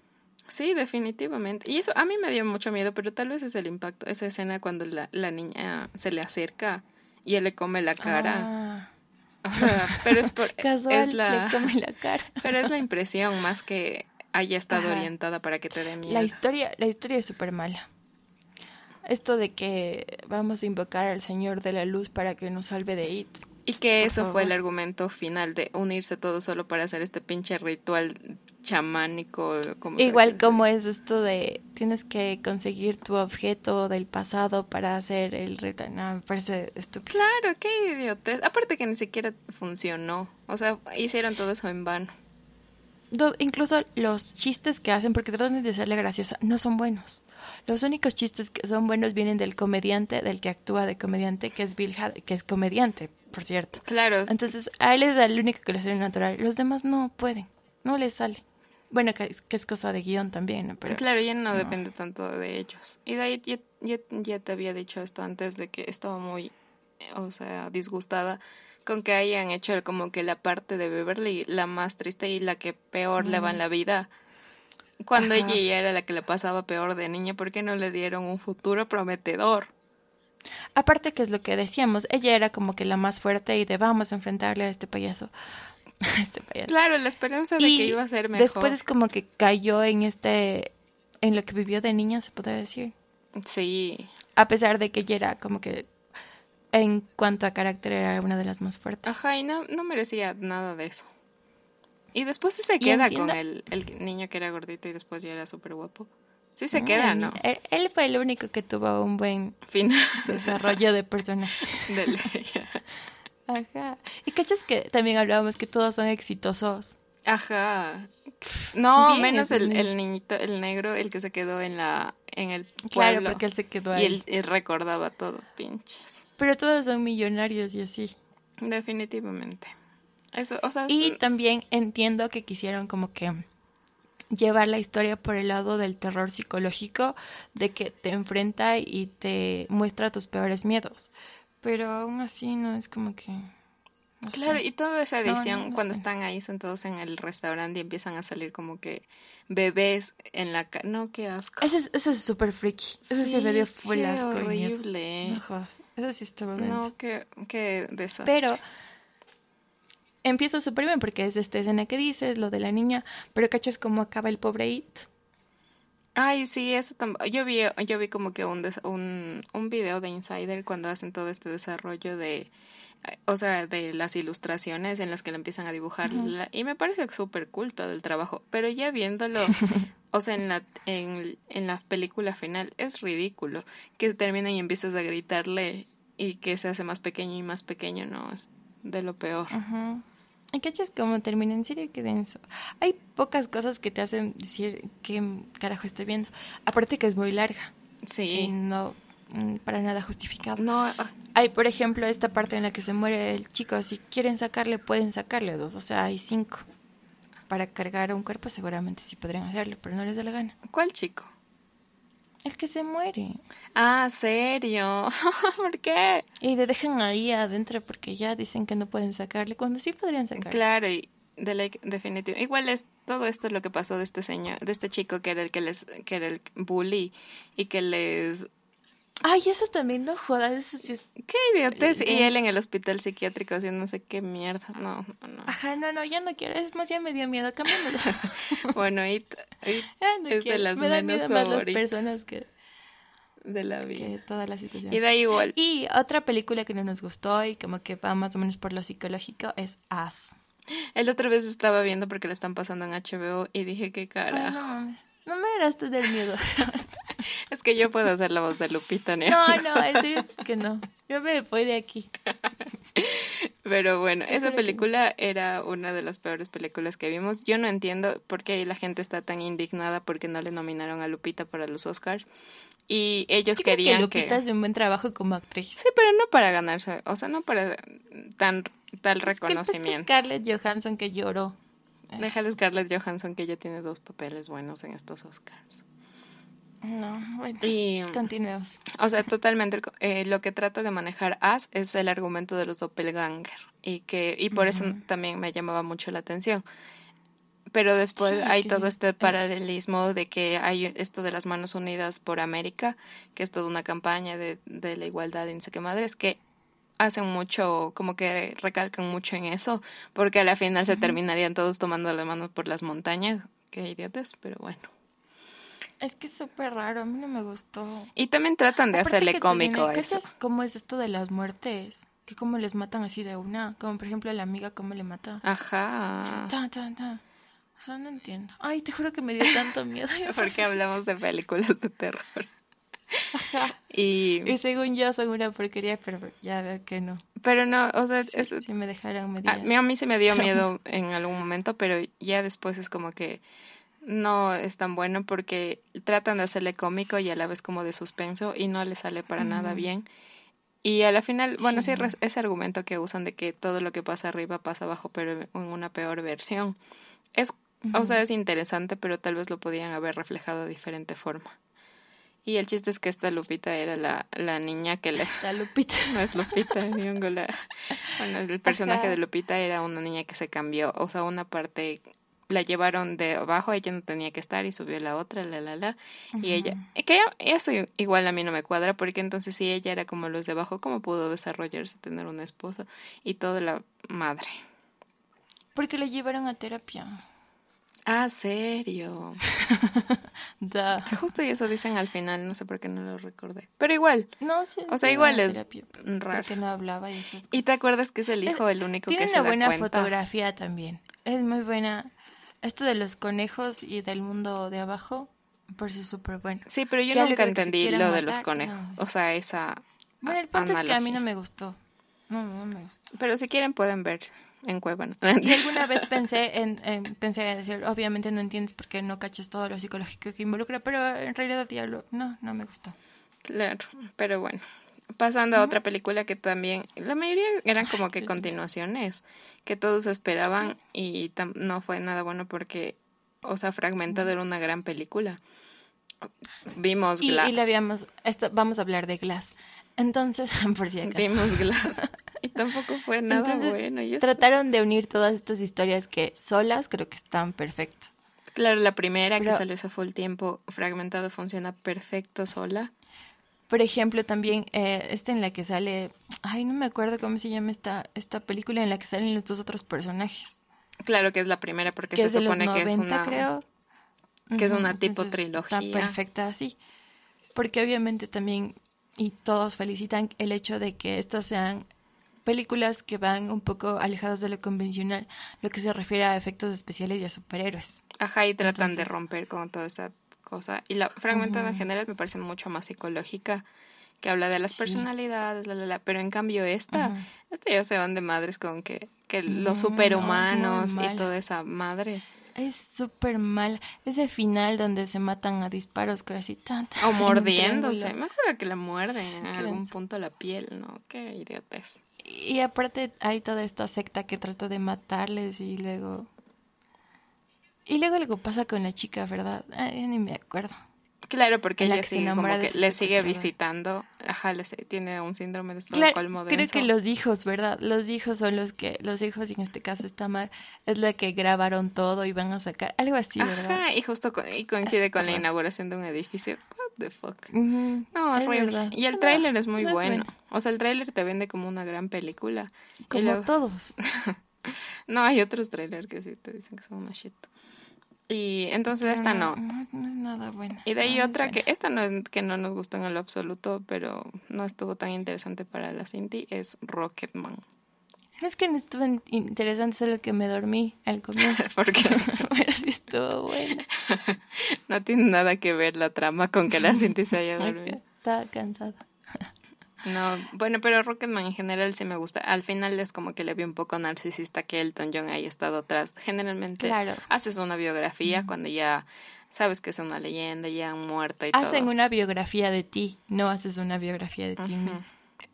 [0.50, 1.71] Sí, definitivamente.
[1.71, 4.26] Y eso a mí me dio mucho miedo, pero tal vez es el impacto, esa
[4.26, 6.84] escena cuando la, la niña se le acerca
[7.26, 8.41] y él le come la cara.
[8.43, 8.89] Ah,
[10.04, 12.23] pero es por casual, es la le come la cara.
[12.43, 14.97] pero es la impresión más que haya estado Ajá.
[14.97, 16.13] orientada para que te dé miedo.
[16.13, 17.88] La historia, la historia es súper mala.
[19.08, 22.96] Esto de que vamos a invocar al Señor de la Luz para que nos salve
[22.96, 23.30] de It.
[23.65, 24.34] Y que eso favor.
[24.34, 28.13] fue el argumento final de unirse todos solo para hacer este pinche ritual
[28.62, 29.54] chamánico.
[29.80, 35.36] Como Igual como es esto de tienes que conseguir tu objeto del pasado para hacer
[35.36, 35.96] el ritual.
[35.96, 37.20] No, me parece estúpido.
[37.20, 38.41] Claro, qué idiotez.
[38.43, 40.30] Aparte que ni siquiera funcionó.
[40.48, 42.08] O sea, hicieron todo eso en vano.
[43.39, 47.24] Incluso los chistes que hacen, porque tratan de hacerle graciosa, no son buenos.
[47.65, 51.63] Los únicos chistes que son buenos vienen del comediante, del que actúa de comediante, que
[51.63, 53.80] es Bill Hader, que es comediante, por cierto.
[53.86, 56.38] Claro, Entonces, a él es el único que le sale natural.
[56.39, 57.48] Los demás no pueden,
[57.84, 58.43] no les sale.
[58.89, 60.76] Bueno, que, es- que es cosa de guion también, ¿no?
[60.76, 63.00] Pero Claro, ya no, depende tanto de ellos.
[63.06, 66.52] Y de ahí ya, ya- ya te había dicho esto antes de que estaba muy,
[67.00, 68.39] eh, o sea, disgustada
[68.88, 72.39] con que hayan hecho el- como que la parte de Beverly la más triste y
[72.39, 74.10] la que peor le va en la vida.
[75.06, 75.43] Cuando Ajá.
[75.45, 78.23] ella ya era la que le pasaba peor de niña, ¿por qué no le dieron
[78.23, 79.67] un futuro prometedor?
[80.76, 83.78] aparte que es lo que decíamos, ella era como que la más fuerte y de
[83.78, 85.30] vamos a enfrentarle a este payaso.
[86.00, 86.67] A este payaso.
[86.67, 88.43] Claro, la esperanza de que iba a ser mejor.
[88.43, 90.71] después es como que cayó en este,
[91.21, 92.93] en lo que vivió de niña, se podría decir.
[93.45, 94.08] Sí.
[94.36, 95.86] A pesar de que ella era como que,
[96.80, 99.16] en cuanto a carácter, era una de las más fuertes.
[99.16, 101.06] Ajá, y no, no merecía nada de eso.
[102.13, 105.22] Y después sí se queda entiendo- con el, el niño que era gordito y después
[105.24, 106.08] ya era súper guapo.
[106.56, 107.32] Sí se Mm, queda, ¿no?
[107.44, 111.68] Él, él fue el único que tuvo un buen Final desarrollo de personaje.
[113.48, 113.98] Ajá.
[114.26, 116.98] Y cachas que también hablábamos que todos son exitosos.
[117.26, 118.08] Ajá.
[118.74, 122.52] No, Bien, menos el, el niñito, el negro, el que se quedó en la en
[122.52, 123.30] el Claro, pueblo.
[123.32, 124.06] porque él se quedó y ahí.
[124.06, 125.98] él, él recordaba todo, pinches.
[126.38, 128.12] Pero todos son millonarios y así.
[128.62, 129.67] Definitivamente.
[130.34, 133.34] Eso, o sea, Y también entiendo que quisieron como que
[134.30, 137.15] llevar la historia por el lado del terror psicológico,
[137.54, 141.12] de que te enfrenta y te muestra tus peores miedos.
[141.62, 143.32] Pero aún así no es como que...
[144.34, 145.99] Claro, y toda esa No, no, edición, no cuando sé.
[145.99, 149.03] están ahí sentados en el restaurante y empiezan a salir como que
[149.47, 151.63] bebés en la ca No, qué asco.
[151.65, 152.97] Eso es eso es súper freaky.
[153.10, 155.30] Eso sí, me dio full asco horrible.
[155.30, 155.80] No jodas.
[155.95, 156.89] Eso sí estuvo denso.
[156.89, 158.34] No, qué, qué desastre.
[158.34, 158.58] Pero
[160.23, 163.77] empieza súper bien porque es esta escena que dices, lo de la niña, pero cachas
[163.77, 164.99] cómo acaba el pobre It.
[166.15, 167.32] Ay, sí, eso también.
[167.32, 171.12] Yo vi, yo vi como que un, des- un, un video de Insider cuando hacen
[171.13, 172.49] todo este desarrollo de,
[173.26, 176.12] o sea, de las ilustraciones en las que le empiezan a dibujar.
[176.52, 178.41] y me parece súper cool todo el trabajo.
[178.50, 179.39] Pero ya viéndolo,
[180.12, 183.63] o sea, en la, en, en la película final, es ridículo
[183.98, 188.06] que termina y empiezas a gritarle y que se hace más pequeño y más pequeño,
[188.06, 188.50] no, es
[188.84, 189.48] de lo peor.
[190.54, 191.54] ¿Y cachas cómo termina?
[191.54, 192.39] En serio, qué denso.
[192.80, 195.22] Hay pocas cosas que te hacen decir qué
[195.60, 196.30] carajo estoy viendo.
[196.65, 198.48] Aparte que es muy larga y Sí.
[198.48, 199.07] no mm,
[199.63, 200.63] para nada justificado.
[200.63, 203.82] No, ah, Hay, por ejemplo, esta parte en la que se muere el chico.
[203.84, 205.76] Si quieren sacarle, pueden sacarle dos.
[205.76, 206.60] O sea, hay cinco.
[207.48, 210.58] Para cargar a un cuerpo seguramente sí podrían hacerlo, pero no les da la gana.
[210.72, 211.24] ¿cuál chico?
[212.44, 213.36] El que se muere.
[213.74, 215.08] Ah, serio.
[215.58, 216.24] ¿Por qué?
[216.40, 220.28] Y le dejan ahí adentro porque ya dicen que no pueden sacarle, cuando sí podrían
[220.28, 220.52] sacarle.
[220.52, 222.38] Claro, y de like, definitivo.
[222.38, 225.32] Igual es todo esto es lo que pasó de este señor, de este chico que
[225.32, 227.13] era el que les, que era el bully
[227.56, 228.48] y que les
[229.23, 231.10] Ay, eso también no jodas, eso sí es...
[231.25, 234.65] qué idiotes y él en el hospital psiquiátrico haciendo no sé qué mierda.
[234.80, 235.43] No, no, no.
[235.47, 237.97] Ajá, no, no, ya no quiero, es más, ya me dio miedo, cámbiamelo.
[238.75, 239.25] Bueno, y,
[239.65, 239.82] y
[240.21, 241.82] no Es de las me da menos miedo más las favoritas.
[241.82, 242.45] personas que,
[243.43, 244.06] de la vida.
[244.06, 244.93] que toda la situación.
[244.93, 245.51] Y da igual.
[245.56, 248.71] Y otra película que no nos gustó y como que va más o menos por
[248.73, 250.36] lo psicológico es As.
[250.93, 254.08] El otra vez estaba viendo porque la están pasando en HBO y dije qué Ay,
[254.08, 254.51] cara.
[254.51, 256.36] no mames, no me harás tú del miedo.
[257.50, 259.28] Es que yo puedo hacer la voz de Lupita ¿no?
[259.28, 260.80] No, no, en serio que no.
[261.10, 262.10] Yo me voy de aquí.
[263.63, 267.44] Pero bueno, esa película era una de las peores películas que vimos.
[267.44, 271.08] Yo no entiendo por qué la gente está tan indignada porque no le nominaron a
[271.08, 272.28] Lupita para los Oscars.
[272.88, 274.36] Y ellos Yo creo querían que Lupita que...
[274.36, 275.68] hace un buen trabajo como actriz.
[275.68, 277.78] Sí, pero no para ganarse, o sea, no para
[278.38, 278.63] tan
[279.02, 280.04] tal Es que reconocimiento.
[280.04, 281.54] Scarlett Johansson que lloró.
[282.20, 285.84] Déjale Scarlett Johansson que ya tiene dos papeles buenos en estos Oscars.
[286.84, 287.60] No, bueno.
[287.63, 288.80] Y, Continuemos.
[289.00, 292.80] o sea, totalmente eh, lo que trata de manejar As es el argumento de los
[292.80, 296.63] doppelganger y que y por eso también me llamaba mucho la atención.
[297.72, 302.20] Pero después Sí, hay todo este paralelismo de que hay esto de las manos unidas
[302.20, 302.96] por América,
[303.34, 306.38] que es toda una campaña de, de la igualdad y no sé qué madres, que
[306.97, 309.81] hacen mucho, como que recalcan mucho en eso,
[310.13, 313.43] porque a la final se terminarían todos tomando las manos por las montañas.
[313.71, 314.79] Qué idiotas, pero bueno.
[315.99, 318.07] Es que es súper raro, a mí no me gustó.
[318.13, 320.01] Y también tratan de Aparte hacerle cómico a eso.
[320.01, 322.07] ¿Cachas cómo es esto de las muertes?
[322.25, 323.75] Que cómo les matan así de una.
[323.79, 325.39] Como por ejemplo a la amiga, cómo le mata.
[325.43, 326.19] Ajá.
[326.49, 327.15] Tan, tan, tan.
[327.77, 328.53] O sea, no entiendo.
[328.60, 330.07] Ay, te juro que me dio tanto miedo.
[330.36, 332.23] Porque hablamos de películas de terror.
[333.89, 337.17] Y, Y según yo son una porquería, pero ya veo que no.
[337.41, 339.56] pero no, o sea, Sí, es- sí me dejaron a, media.
[339.58, 343.12] mí, a mí sí me dio miedo en algún momento, pero ya después es como
[343.12, 343.39] que
[344.02, 347.91] no es tan bueno porque tratan de hacerle cómico y a la vez como de
[347.93, 350.06] suspenso y no le sale para nada bien.
[350.84, 351.91] Y a la final, bueno, sí,
[352.22, 355.50] ese argumento que usan de que todo lo que pasa arriba pasa abajo, pero en
[355.62, 356.76] una peor versión,
[357.34, 357.52] es
[357.93, 361.52] O sea, es interesante, pero tal vez lo podían haber reflejado de diferente forma.
[362.47, 365.23] Y el chiste es que esta Lupita era la, la niña que la...
[365.23, 365.95] Esta Lupita.
[366.13, 367.45] No es Lupita, Nyong'o, la...
[368.19, 370.93] Bueno, el personaje de Lupita era una niña que se cambió.
[370.95, 371.99] O sea, una parte
[372.47, 375.75] la llevaron de abajo, ella no tenía que estar y subió la otra, la, la,
[375.75, 375.97] la.
[376.41, 380.05] Y ella, que eso igual a mí no me cuadra, porque entonces si ella era
[380.05, 382.86] como los de abajo, ¿cómo pudo desarrollarse, tener una esposa
[383.25, 384.47] y toda la madre?
[385.73, 387.07] Porque le llevaron a terapia.
[388.10, 389.36] Ah, serio.
[391.20, 393.67] Justo y eso dicen al final, no sé por qué no lo recordé.
[393.78, 394.30] Pero igual.
[394.39, 394.88] No sé.
[394.89, 395.65] O sea, igual es
[396.06, 396.38] raro.
[396.38, 399.20] Porque no hablaba y ¿Y te acuerdas que es el hijo el único que se
[399.20, 401.02] da Tiene una buena fotografía también.
[401.26, 402.10] Es muy buena.
[402.62, 405.28] Esto de los conejos y del mundo de abajo,
[405.76, 406.62] por si es súper bueno.
[406.65, 408.78] Sí, pero yo nunca entendí lo de los conejos.
[408.96, 409.76] O sea, esa.
[410.22, 411.76] Bueno, el punto es que a mí no me gustó.
[412.30, 413.17] No, no me gustó.
[413.20, 414.22] Pero si quieren pueden ver
[414.65, 415.08] en Cueva.
[415.41, 419.80] Y alguna vez pensé en, pensé decir, obviamente no entiendes porque no caches todo lo
[419.80, 422.93] psicológico que involucra, pero en realidad ya lo, no, no me gustó.
[423.43, 424.60] Claro, pero bueno.
[425.15, 429.24] Pasando a otra película que también, la mayoría eran como que continuaciones,
[429.63, 432.98] que todos esperaban y no fue nada bueno porque,
[433.41, 435.39] o sea, Fragmentado era una gran película.
[436.76, 437.50] Vimos Glass.
[437.50, 439.54] Y, le habíamos, esto, vamos a hablar de Glass.
[439.96, 441.17] Entonces, por si acaso.
[441.17, 442.10] Vimos Glass.
[442.41, 444.02] Y tampoco fue nada bueno.
[444.19, 448.12] trataron de unir todas estas historias que solas creo que están perfectas.
[448.54, 452.91] Claro, la primera que salió eso fue el tiempo fragmentado funciona perfecto sola.
[453.67, 457.50] Por ejemplo, también eh, esta en la que sale, ay, no me acuerdo cómo se
[457.50, 460.58] llama esta, esta película en la que salen los dos otros personajes.
[461.04, 463.63] Claro que es la primera porque se supone que es una creo.
[464.58, 465.80] que es una tipo trilogía.
[465.80, 466.78] Está perfecta así.
[467.54, 468.73] Porque obviamente también
[469.17, 471.86] y todos felicitan el hecho de que estas sean
[472.47, 475.27] películas que van un poco alejadas de lo convencional,
[475.62, 478.05] lo que se refiere a efectos especiales y a superhéroes.
[478.19, 480.13] Ajá, y tratan de romper con toda esa
[480.45, 480.81] cosa.
[480.88, 483.65] Y la fragmentada en general me parece mucho más psicológica,
[484.21, 487.12] que habla de las personalidades, la, la, la, pero en cambio esta,
[487.51, 492.21] esta ya se van de madres con que, que los superhumanos y toda esa madre.
[492.55, 493.81] Es súper mal.
[494.05, 496.95] Ese final donde se matan a disparos casi tanto.
[497.05, 498.13] O mordiéndose.
[498.13, 501.01] Mejor que la muerden en algún punto la piel, ¿no?
[501.10, 501.99] Qué idiotez.
[502.28, 506.28] Y aparte hay toda esta secta que trata de matarles y luego...
[507.86, 509.63] Y luego algo pasa con la chica, ¿verdad?
[509.72, 510.76] Ay, ni me acuerdo.
[511.28, 514.06] Claro, porque ella sigue, como que le sigue visitando.
[514.26, 517.80] Ajá, le, tiene un síndrome de Estocolmo claro, Creo que los hijos, ¿verdad?
[517.82, 520.50] Los hijos son los que, los hijos, y en este caso está mal,
[520.86, 523.72] es la que grabaron todo y van a sacar, algo así, ¿verdad?
[523.72, 526.58] Ajá, y justo y coincide con la inauguración de un edificio
[526.98, 527.50] the fuck.
[527.52, 528.90] No, es horrible.
[528.92, 530.26] Y el tráiler es muy bueno.
[530.50, 532.72] O sea, el tráiler te vende como una gran película.
[533.08, 533.96] Como todos.
[535.08, 537.34] no, hay otros trailers que sí te dicen que son una shit.
[538.30, 540.08] Y entonces esta no, no.
[540.08, 540.82] es nada buena.
[540.84, 543.82] Y de ahí otra que esta no es que no nos gustó en lo absoluto,
[543.88, 547.58] pero no estuvo tan interesante para la Cinti, es Rocketman.
[548.42, 551.63] Es que no estuvo interesante, solo que me dormí al comienzo.
[551.76, 552.04] ¿Por qué?
[552.58, 553.84] Pero sí estuvo bueno.
[554.88, 558.00] no tiene nada que ver la trama con que la Cinti se haya dormido.
[558.13, 559.08] Estaba cansada.
[560.13, 562.39] No, bueno, pero Rocketman en general sí me gusta.
[562.39, 565.80] Al final es como que le vi un poco narcisista que Elton John haya estado
[565.80, 566.15] atrás.
[566.20, 566.91] Generalmente
[567.30, 569.06] haces una biografía cuando ya
[569.50, 573.48] sabes que es una leyenda, ya han muerto y Hacen una biografía de ti, no
[573.50, 575.06] haces una biografía de ti mismo.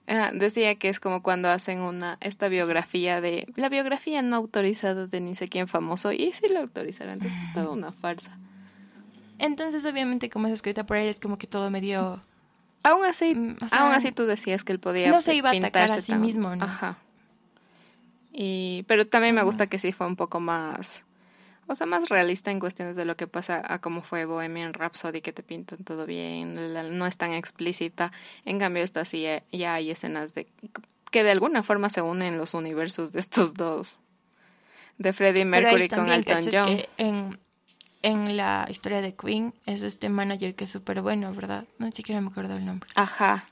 [0.08, 5.08] Ah, decía que es como cuando hacen una esta biografía de la biografía no autorizada
[5.08, 8.38] de ni sé quién famoso y sí la autorizaron, entonces es toda una farsa.
[9.40, 12.22] Entonces obviamente como es escrita por él es como que todo medio
[12.84, 15.92] aún así, mm, aún así tú decías que él podía no se iba a atacar
[15.92, 16.66] a sí mismo, ¿no?
[16.66, 16.98] Ajá.
[18.32, 21.06] Y pero también me gusta que sí fue un poco más
[21.68, 25.22] o sea, más realista en cuestiones de lo que pasa a cómo fue Bohemian Rhapsody,
[25.22, 28.12] que te pintan todo bien, no es tan explícita.
[28.44, 30.48] En cambio, esta sí eh, ya hay escenas de
[31.10, 34.00] que de alguna forma se unen los universos de estos dos.
[34.98, 36.82] De Freddie Mercury con Elton John.
[36.98, 37.40] En,
[38.04, 41.66] en la historia de Queen es este manager que es súper bueno, ¿verdad?
[41.80, 42.90] No siquiera me acuerdo el nombre.
[42.94, 43.48] Ajá.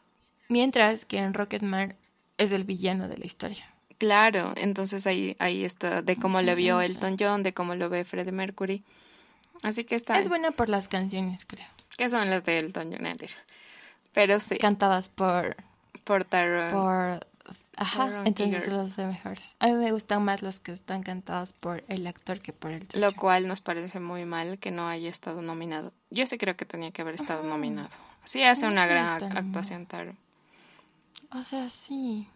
[0.49, 1.95] Mientras que en Rocketman
[2.37, 3.65] es el villano de la historia.
[3.97, 8.03] Claro, entonces ahí, ahí está, de cómo le vio Elton John, de cómo lo ve
[8.03, 8.83] Freddie Mercury.
[9.63, 10.19] Así que está.
[10.19, 11.67] Es buena por las canciones, creo.
[11.97, 13.13] Que son las de Elton John,
[14.11, 14.57] pero sí.
[14.57, 15.55] Cantadas por.
[16.03, 16.71] Por Tyrone.
[16.71, 17.27] Por.
[17.81, 19.55] Ajá, entonces las de mejores.
[19.57, 22.87] A mí me gustan más las que están cantadas por el actor que por el
[22.93, 25.91] Lo cual nos parece muy mal que no haya estado nominado.
[26.11, 27.89] Yo sí creo que tenía que haber estado nominado.
[28.23, 30.15] Sí hace una gran actuación Taro.
[31.31, 32.27] O sea, sí.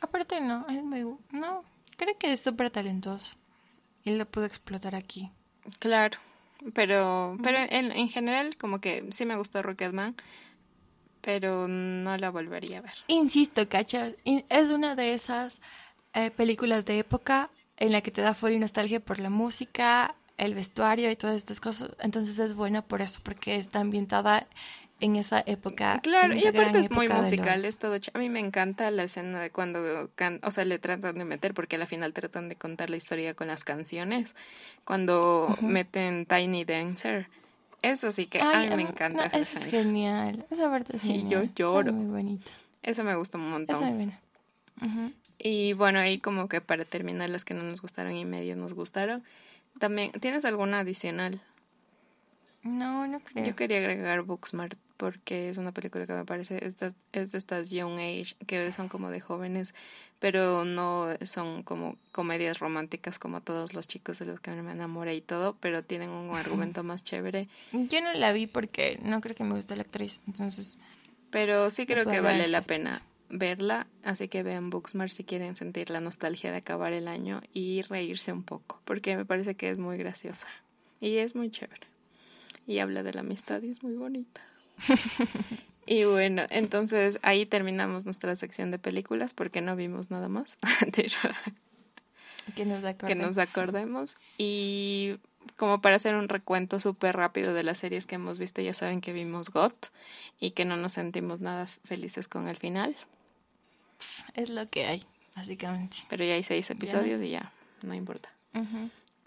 [0.00, 1.02] Aparte no, es muy...
[1.30, 1.60] No,
[1.98, 3.36] creo que es súper talentoso.
[4.02, 5.30] Y lo pudo explotar aquí.
[5.78, 6.16] Claro,
[6.72, 10.16] pero, pero en, en general como que sí me gustó Rocketman,
[11.26, 12.92] pero no la volvería a ver.
[13.08, 15.60] Insisto, cacha, es una de esas
[16.14, 20.54] eh, películas de época en la que te da full nostalgia por la música, el
[20.54, 21.90] vestuario y todas estas cosas.
[21.98, 24.46] Entonces es buena por eso, porque está ambientada
[25.00, 25.98] en esa época.
[26.00, 27.98] Claro, y aparte es muy musical, es todo.
[28.14, 30.08] A mí me encanta la escena de cuando,
[30.42, 33.48] o sea, le tratan de meter, porque al final tratan de contar la historia con
[33.48, 34.36] las canciones,
[34.84, 37.28] cuando meten Tiny Dancer.
[37.86, 39.26] Eso sí que a mí me encanta.
[39.26, 41.26] eso es genial, esa parte es genial.
[41.26, 41.92] Y yo lloro.
[41.92, 42.50] muy bonita.
[42.82, 43.76] Eso me gusta un montón.
[43.76, 44.18] Eso me
[45.38, 48.74] Y bueno, ahí como que para terminar las que no nos gustaron y medio nos
[48.74, 49.22] gustaron.
[49.78, 51.40] También, ¿tienes alguna adicional?
[52.66, 53.46] No, no creo.
[53.46, 57.38] Yo quería agregar Booksmart porque es una película que me parece es de, es de
[57.38, 59.74] estas young age que son como de jóvenes
[60.18, 65.14] pero no son como comedias románticas como todos los chicos de los que me enamoré
[65.14, 67.48] y todo pero tienen un argumento más chévere.
[67.72, 70.78] Yo no la vi porque no creo que me guste la actriz entonces
[71.30, 75.90] pero sí creo que vale la pena verla así que vean Booksmart si quieren sentir
[75.90, 79.78] la nostalgia de acabar el año y reírse un poco porque me parece que es
[79.78, 80.46] muy graciosa
[81.00, 81.95] y es muy chévere
[82.66, 84.40] y habla de la amistad y es muy bonita
[85.86, 90.58] y bueno, entonces ahí terminamos nuestra sección de películas porque no vimos nada más.
[92.54, 94.16] que, nos que nos acordemos.
[94.38, 95.18] Y
[95.56, 99.00] como para hacer un recuento súper rápido de las series que hemos visto, ya saben
[99.00, 99.88] que vimos GOT
[100.40, 102.96] y que no nos sentimos nada felices con el final.
[104.34, 105.02] Es lo que hay,
[105.34, 105.98] básicamente.
[106.08, 107.52] Pero ya hay seis episodios y ya,
[107.82, 108.30] no importa.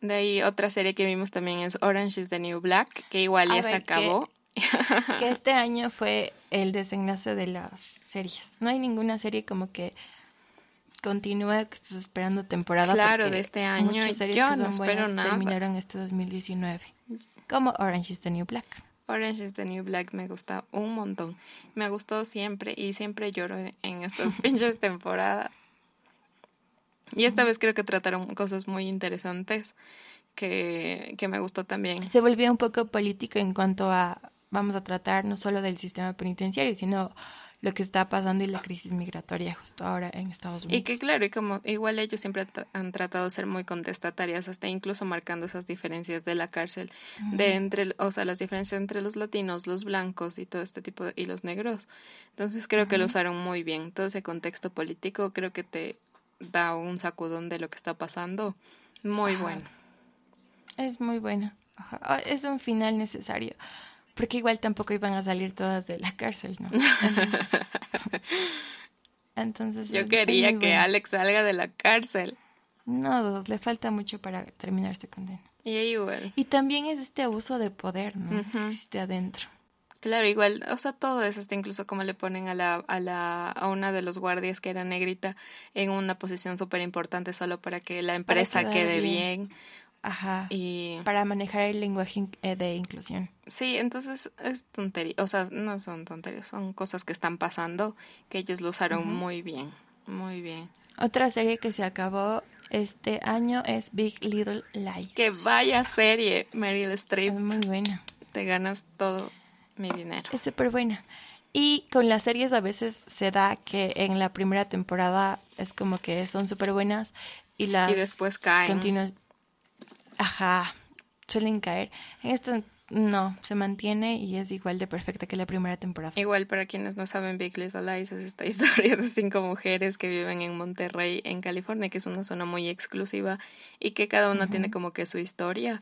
[0.02, 3.50] De ahí otra serie que vimos también es Orange is the New Black, que igual
[3.50, 4.30] ya se acabó
[5.20, 8.56] que este año fue el desenlace de las series.
[8.60, 9.93] No hay ninguna serie como que
[11.02, 12.93] continúe que estás esperando temporada.
[12.93, 13.91] Claro, de este año.
[13.91, 16.82] Muchas series que son buenas terminaron este 2019.
[17.47, 18.66] Como Orange is the New Black.
[19.08, 21.36] Orange is the New Black me gusta un montón.
[21.74, 25.68] Me gustó siempre y siempre lloro en estas pinches temporadas.
[27.16, 29.76] Y esta vez creo que trataron cosas muy interesantes
[30.36, 32.07] que, que me gustó también.
[32.07, 34.20] Se volvió un poco político en cuanto a
[34.51, 37.12] vamos a tratar no solo del sistema penitenciario, sino
[37.62, 40.80] lo que está pasando y la crisis migratoria justo ahora en Estados Unidos.
[40.80, 44.68] Y que claro, y como igual ellos siempre han tratado de ser muy contestatarias, hasta
[44.68, 46.89] incluso marcando esas diferencias de la cárcel,
[47.34, 51.03] de entre, o sea, las diferencias entre los latinos, los blancos y todo este tipo
[51.03, 51.89] de, y los negros.
[52.30, 53.91] Entonces creo que lo usaron muy bien.
[53.91, 55.97] Todo ese contexto político creo que te
[56.39, 58.55] da un sacudón de lo que está pasando.
[59.03, 59.61] Muy bueno.
[60.77, 61.51] Es muy bueno.
[61.77, 63.55] Ah, es un final necesario.
[64.15, 66.69] Porque igual tampoco iban a salir todas de la cárcel, ¿no?
[69.35, 69.91] Entonces.
[69.91, 72.37] Yo quería que Alex salga de la cárcel.
[72.85, 75.41] No, le falta mucho para terminar este condena.
[75.63, 76.33] Y igual.
[76.35, 78.29] Y también es este abuso de poder, ¿no?
[78.51, 79.47] Que existe adentro.
[80.00, 83.52] Claro, igual, o sea, todo eso, hasta incluso como le ponen a la, a la,
[83.52, 85.36] a una de los guardias que era negrita
[85.74, 89.50] en una posición súper importante solo para que la empresa quede bien.
[90.02, 90.47] Ajá.
[90.50, 91.00] Y...
[91.04, 93.30] Para manejar el lenguaje eh, de inclusión.
[93.47, 95.16] Sí, entonces es tontería.
[95.18, 97.97] O sea, no son tonterías, son cosas que están pasando
[98.30, 99.70] que ellos lo usaron muy bien.
[100.08, 100.70] Muy bien.
[100.97, 105.14] Otra serie que se acabó este año es Big Little Lies.
[105.14, 107.34] Que vaya serie, Meryl Streep.
[107.34, 108.02] Es muy buena.
[108.32, 109.30] Te ganas todo
[109.80, 110.30] mi dinero.
[110.32, 111.03] Es súper buena.
[111.51, 115.97] Y con las series a veces se da que en la primera temporada es como
[115.97, 117.13] que son súper buenas
[117.57, 118.80] y las y después caen.
[120.17, 120.75] Ajá,
[121.27, 121.89] suelen caer.
[122.21, 126.13] En esto no, se mantiene y es igual de perfecta que la primera temporada.
[126.15, 130.07] Igual para quienes no saben, Big Little Lies es esta historia de cinco mujeres que
[130.07, 133.39] viven en Monterrey, en California, que es una zona muy exclusiva
[133.80, 135.82] y que cada una tiene como que su historia.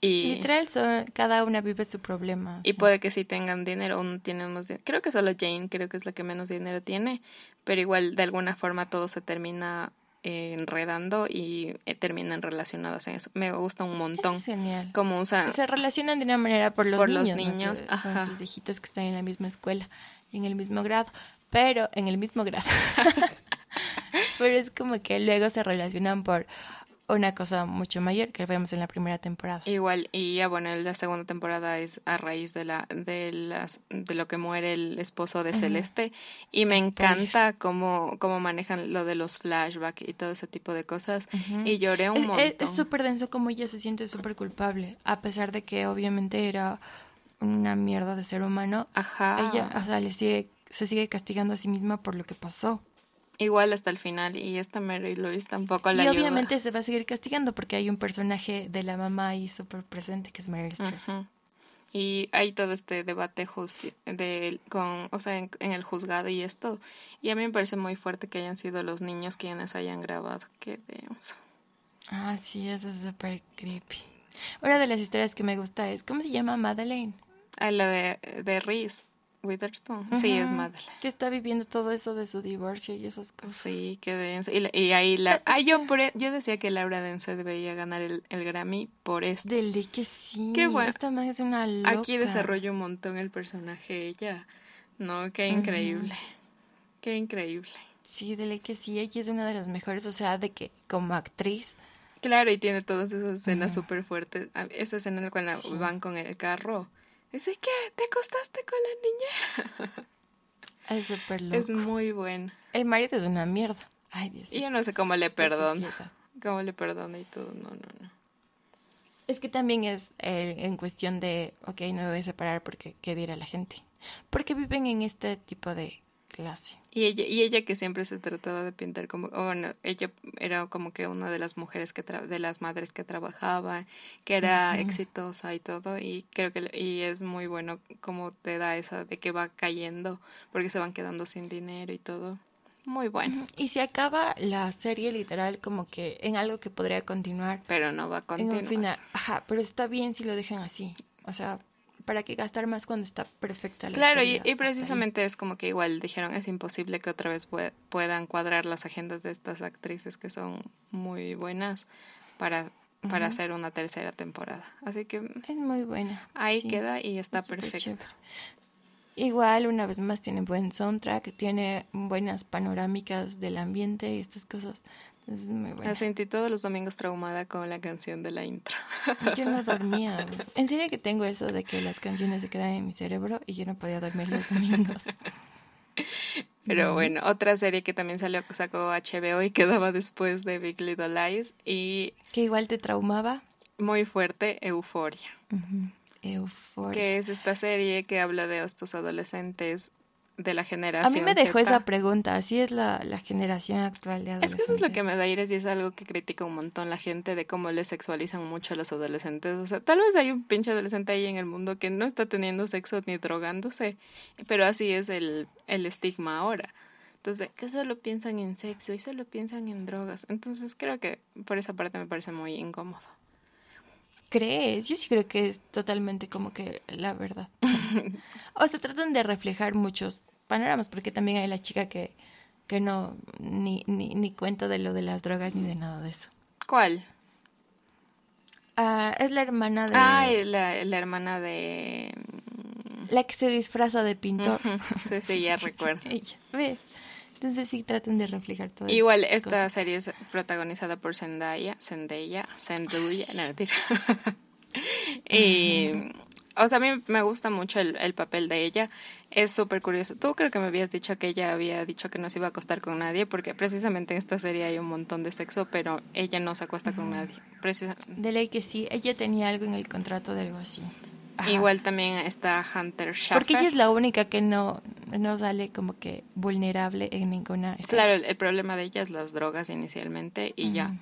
[0.00, 0.66] Y, Literal,
[1.12, 2.60] cada una vive su problema.
[2.62, 5.98] Y puede que sí tengan dinero, uno tiene unos Creo que solo Jane, creo que
[5.98, 7.20] es la que menos dinero tiene,
[7.64, 9.92] pero igual de alguna forma todo se termina
[10.22, 13.30] enredando y eh, terminan relacionadas en eso.
[13.34, 14.34] Me gusta un montón.
[14.34, 14.90] Es genial.
[14.92, 17.28] Como se relacionan de una manera por los niños.
[17.28, 19.88] Los niños Son sus hijitos que están en la misma escuela
[20.30, 21.10] y en el mismo grado,
[21.48, 22.64] pero en el mismo grado.
[24.38, 26.46] pero es como que luego se relacionan por
[27.14, 29.62] una cosa mucho mayor que vemos en la primera temporada.
[29.64, 34.14] Igual, y ya bueno, la segunda temporada es a raíz de la de las de
[34.14, 36.12] lo que muere el esposo de Celeste
[36.52, 40.84] y me encanta cómo, cómo manejan lo de los flashbacks y todo ese tipo de
[40.84, 41.28] cosas
[41.64, 42.54] y lloré un montón.
[42.58, 46.80] Es súper denso como ella se siente súper culpable, a pesar de que obviamente era
[47.40, 48.86] una mierda de ser humano.
[48.94, 49.48] Ajá.
[49.50, 52.80] Ella, o sea, le sigue se sigue castigando a sí misma por lo que pasó.
[53.40, 56.20] Igual hasta el final y esta Mary Louise tampoco la Y ayuda.
[56.20, 59.82] obviamente se va a seguir castigando porque hay un personaje de la mamá ahí súper
[59.82, 60.94] presente que es Meryl Streep.
[61.08, 61.26] Ujú.
[61.92, 66.42] Y hay todo este debate justi de, con, o sea, en, en el juzgado y
[66.42, 66.78] esto.
[67.20, 70.46] Y a mí me parece muy fuerte que hayan sido los niños quienes hayan grabado.
[70.60, 71.34] Qué denso.
[72.10, 73.96] Ah, sí, eso es súper creepy.
[74.62, 76.56] Una de las historias que me gusta es, ¿cómo se llama?
[76.56, 77.12] Madeleine.
[77.58, 79.02] Ah, la de, de Reese
[79.42, 80.06] Witherspoon.
[80.20, 80.48] Sí, es.
[80.50, 80.92] Madeleine.
[81.00, 83.56] Que está viviendo todo eso de su divorcio y esas cosas.
[83.56, 84.50] Sí, qué denso.
[84.52, 85.40] Y, y ahí la...
[85.46, 89.48] Ay, yo, por yo decía que Laura Dance debería ganar el, el Grammy por esto.
[89.48, 90.52] Dele que sí.
[90.54, 90.88] Qué bueno.
[90.90, 91.90] Esta man es una loca.
[91.90, 94.46] Aquí desarrolla un montón el personaje ella.
[94.98, 96.14] No, qué increíble.
[97.00, 97.70] Qué increíble.
[98.02, 98.98] Sí, dele que sí.
[98.98, 100.04] Ella es una de las mejores.
[100.04, 101.76] O sea, de que como actriz.
[102.20, 104.48] Claro, y tiene todas esas escenas súper fuertes.
[104.52, 105.74] Ah, Esa escena en la cual Sí.
[105.78, 106.86] van con el carro.
[107.32, 107.70] Dice, ¿qué?
[107.94, 110.06] ¿Te acostaste con la niña?
[110.90, 111.56] Es súper loco.
[111.56, 112.52] Es muy buena.
[112.72, 113.88] El marido es una mierda.
[114.10, 114.52] Ay, Dios.
[114.52, 115.74] Y yo no sé cómo le perdona.
[115.74, 116.10] sociedad.
[116.42, 117.52] Cómo le perdona y todo.
[117.54, 118.10] No, no, no.
[119.28, 122.96] Es que también es eh, en cuestión de, ok, no me voy a separar porque
[123.00, 123.76] qué dirá la gente.
[124.30, 126.02] Porque viven en este tipo de
[126.42, 126.76] clase.
[126.92, 130.92] Y ella, y ella que siempre se trataba de pintar como, bueno, ella era como
[130.92, 133.84] que una de las mujeres que tra- de las madres que trabajaba,
[134.24, 138.76] que era exitosa y todo, y creo que y es muy bueno como te da
[138.76, 140.20] esa de que va cayendo,
[140.52, 142.38] porque se van quedando sin dinero y todo.
[142.86, 147.60] Muy bueno, Y se acaba la serie literal como que en algo que podría continuar
[147.68, 148.62] pero no va a en continuar.
[148.62, 148.98] un final.
[149.12, 150.94] Ajá, pero está bien si lo dejan así.
[151.26, 151.58] O sea,
[152.10, 156.00] ¿para qué gastar más cuando está perfecta la Claro, y, precisamente es como que igual
[156.00, 160.28] dijeron, es imposible que otra vez pue- puedan cuadrar las agendas de estas actrices que
[160.28, 161.86] son muy buenas
[162.36, 162.72] para,
[163.08, 164.64] para hacer una tercera temporada.
[164.84, 166.28] Así que Es muy buena.
[166.34, 168.04] ahí sí, queda y está es chévere.
[169.14, 174.82] Igual, una vez más, tiene buen soundtrack, tiene buenas panorámicas del ambiente y estas cosas.
[175.30, 175.90] Es muy buena.
[175.90, 178.76] Me sentí todos los domingos traumada con la canción de la intro.
[179.36, 180.26] Yo no dormía.
[180.56, 183.54] En serio que tengo eso de que las canciones se quedan en mi cerebro y
[183.54, 185.04] yo no podía dormir los domingos.
[186.66, 191.08] Pero bueno, otra serie que también salió, sacó HBO y quedaba después de Big Little
[191.08, 193.42] Lies y Que igual te traumaba.
[193.78, 195.28] muy fuerte, Euforia.
[195.52, 195.90] Ujú.
[196.22, 196.92] Euforia.
[197.00, 199.90] que es esta serie que habla de estos adolescentes
[200.42, 201.62] de la A generación mí me dejó Z.
[201.62, 202.34] esa pregunta.
[202.34, 204.54] Así es la, la generación actual de Es adolescentes.
[204.56, 206.90] que eso es lo que me da aires y es algo que critica un montón
[206.90, 209.54] la gente de cómo le sexualizan mucho a los adolescentes.
[209.56, 212.26] O sea, tal vez hay un pinche adolescente ahí en el mundo que no está
[212.26, 213.96] teniendo sexo ni drogándose,
[214.46, 216.72] pero así es el, el estigma ahora.
[217.16, 220.24] Entonces, que solo piensan en sexo y solo piensan en drogas.
[220.30, 223.02] Entonces, creo que por esa parte me parece muy incómodo.
[224.30, 224.88] ¿Crees?
[224.88, 227.48] Yo sí creo que es totalmente como que la verdad.
[228.54, 232.10] o sea, tratan de reflejar muchos panoramas, porque también hay la chica que,
[232.66, 236.10] que no ni, ni, ni cuenta de lo de las drogas ni de nada de
[236.10, 236.28] eso.
[236.66, 237.06] ¿Cuál?
[238.76, 239.94] Ah, es la hermana de...
[239.96, 242.12] Ah, la, la hermana de...
[243.10, 244.60] La que se disfraza de pintor.
[245.08, 246.02] Sí, sí, ya recuerdo.
[246.52, 246.88] ¿ves?
[247.34, 248.96] Entonces sí tratan de reflejar todo eso.
[248.96, 253.72] Igual esta serie es protagonizada por Zendaya, Zendaya, Zendaya, no mentira.
[255.30, 256.12] y,
[256.56, 258.90] o sea, a mí me gusta mucho el, el papel de ella.
[259.30, 260.16] Es súper curioso.
[260.16, 262.50] Tú creo que me habías dicho que ella había dicho que no se iba a
[262.50, 266.40] acostar con nadie, porque precisamente en esta serie hay un montón de sexo, pero ella
[266.40, 267.34] no se acuesta con nadie.
[267.62, 270.82] Precisa- De ley que sí, ella tenía algo en el contrato de algo así.
[271.36, 271.50] Ajá.
[271.52, 273.38] Igual también está Hunter Schaffer.
[273.38, 274.82] Porque ella es la única que no,
[275.16, 278.02] no sale como que vulnerable en ninguna escena.
[278.02, 280.86] Claro, el, el problema de ella es las drogas inicialmente y ya.
[280.86, 280.96] Ujú.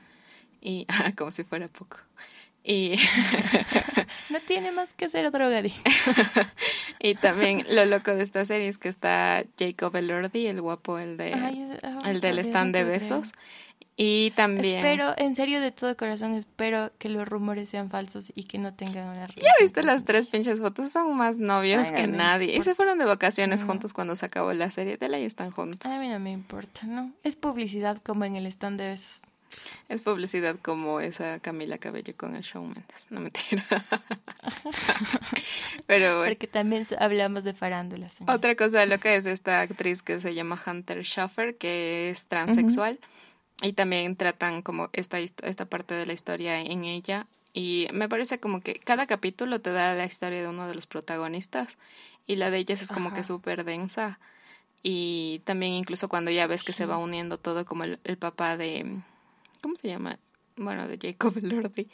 [0.61, 0.87] Y
[1.17, 1.97] como si fuera poco.
[2.71, 2.97] Y
[4.29, 5.91] No tiene más que ser drogadicto.
[7.01, 11.17] Y también lo loco de esta serie es que está Jacob Elordi, el guapo, el
[11.17, 13.33] de Ay, el del stand de besos.
[13.97, 18.45] Y también Espero, en serio, de todo corazón, espero que los rumores sean falsos y
[18.45, 19.45] que no tengan una relación.
[19.45, 20.91] ¿Ya viste las tres pinches fotos?
[20.91, 22.57] Son más novios Ay, que no nadie.
[22.57, 23.69] Y se fueron de vacaciones No.
[23.69, 24.97] juntos cuando se acabó la serie.
[24.99, 25.91] De la y están juntos.
[25.91, 27.13] A mí no me importa, ¿no?
[27.25, 29.23] Es publicidad como en el stand de besos.
[29.89, 33.11] Es publicidad como esa Camila Cabello con el show Mendes.
[33.11, 33.63] No mentira.
[35.87, 36.31] Pero bueno.
[36.31, 38.21] Porque también hablamos de farándulas.
[38.27, 42.99] Otra cosa loca es esta actriz que se llama Hunter Schaffer, que es transexual.
[43.63, 47.27] Y también tratan como esta, esta parte de la historia en ella.
[47.53, 50.87] Y me parece como que cada capítulo te da la historia de uno de los
[50.87, 51.79] protagonistas.
[52.27, 53.17] Y la de ellas es como Ajá.
[53.17, 54.21] que súper densa.
[54.83, 58.57] Y también incluso cuando ya ves que se va uniendo todo, como el, el papá
[58.57, 59.01] de...
[59.61, 60.19] ¿Cómo se llama?
[60.57, 61.89] Bueno, de Jacob Elordi.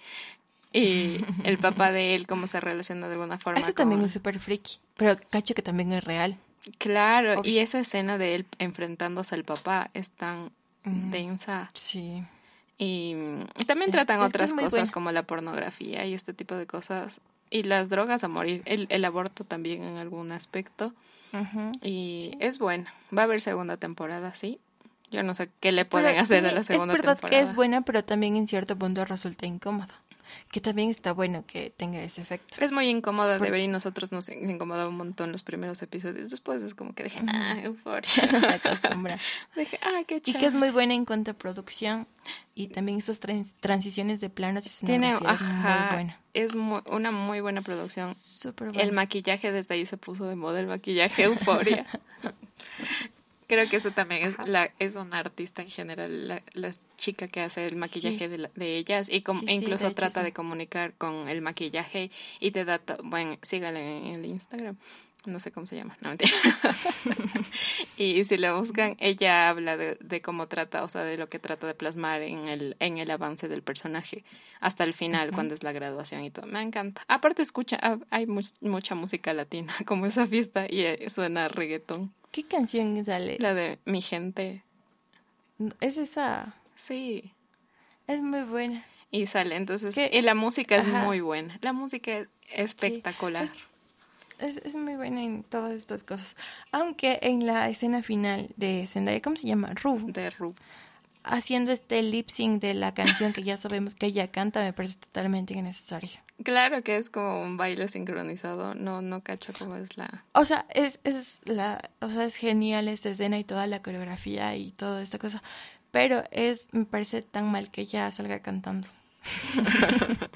[0.73, 3.61] Y el papá de él, cómo se relaciona de alguna forma.
[3.61, 4.79] Eso también es súper friki.
[4.97, 6.37] Pero cacho que también es real.
[6.79, 10.51] Claro, y esa escena de él enfrentándose al papá es tan
[10.85, 11.71] densa.
[11.75, 12.25] Sí.
[12.77, 13.15] Y
[13.67, 17.21] también tratan otras cosas como la pornografía y este tipo de cosas.
[17.51, 18.63] Y las drogas a morir.
[18.65, 20.93] El, el aborto también en algún aspecto.
[21.83, 22.93] Y es buena.
[23.17, 24.59] Va a haber segunda temporada, sí.
[25.15, 27.13] Yo no sé qué le pueden hacer a la segunda temporada.
[27.15, 29.95] Es verdad que es buena, pero también en cierto punto resulta incómodo
[30.51, 32.59] que también está bueno que tenga ese efecto.
[32.61, 36.31] Es muy incómoda de ver y nosotros nos incomodaba un montón los primeros episodios.
[36.31, 38.09] Después es como que dije, ah, euforia.
[38.33, 39.19] nos acostumbra.
[39.57, 42.07] dije, ah, qué Y que es muy buena en cuanto a producción
[42.55, 43.21] y también estas
[43.61, 45.99] transiciones de planos y Tiene, ajá,
[46.35, 46.85] es muy buena.
[46.85, 48.15] Es una muy buena producción.
[48.15, 51.85] Súper El maquillaje desde ahí se puso de moda, el maquillaje euforia.
[53.47, 57.41] Creo que eso también es la es una artista en general, la, la chica que
[57.41, 62.11] hace el maquillaje de, de, ellas y como, incluso trata de comunicar con el maquillaje
[62.41, 64.77] y te da, bueno, sígale en el Instagram,
[65.27, 66.33] no sé cómo se llama, no mentira.
[67.97, 71.39] y si la buscan, ella habla de, de, cómo trata, o sea, de lo que
[71.39, 74.25] trata de plasmar en el, en el avance del personaje
[74.61, 76.47] hasta el final, cuando es la graduación y todo.
[76.47, 77.03] Me encanta.
[77.09, 77.79] Aparte, escucha,
[78.11, 82.13] hay mucha música latina, como esa fiesta, y eh, suena reggaetón.
[82.31, 83.37] ¿Qué canción sale?
[83.39, 84.65] La de Mi Gente.
[85.81, 86.57] ¿Es esa?
[86.75, 87.33] Sí.
[88.07, 88.85] Es muy buena.
[89.11, 89.97] Y sale, entonces.
[89.97, 91.57] Y la música es muy buena.
[91.63, 93.45] La música es espectacular.
[93.45, 93.53] Es,
[94.39, 96.37] es, muy buena en todas estas cosas.
[96.73, 99.73] Aunque en la escena final de Zendaya, ¿cómo se llama?
[99.75, 100.13] Ru.
[100.13, 100.55] De Ru
[101.25, 104.99] haciendo este lip sync de la canción que ya sabemos que ella canta me parece
[104.99, 106.11] totalmente innecesario.
[106.43, 110.67] Claro que es como un baile sincronizado, no no cacho cómo es la O sea,
[110.75, 115.03] es es la o sea, es genial esta escena y toda la coreografía y toda
[115.03, 115.43] esta cosa,
[115.91, 118.87] pero es me parece tan mal que ella salga cantando.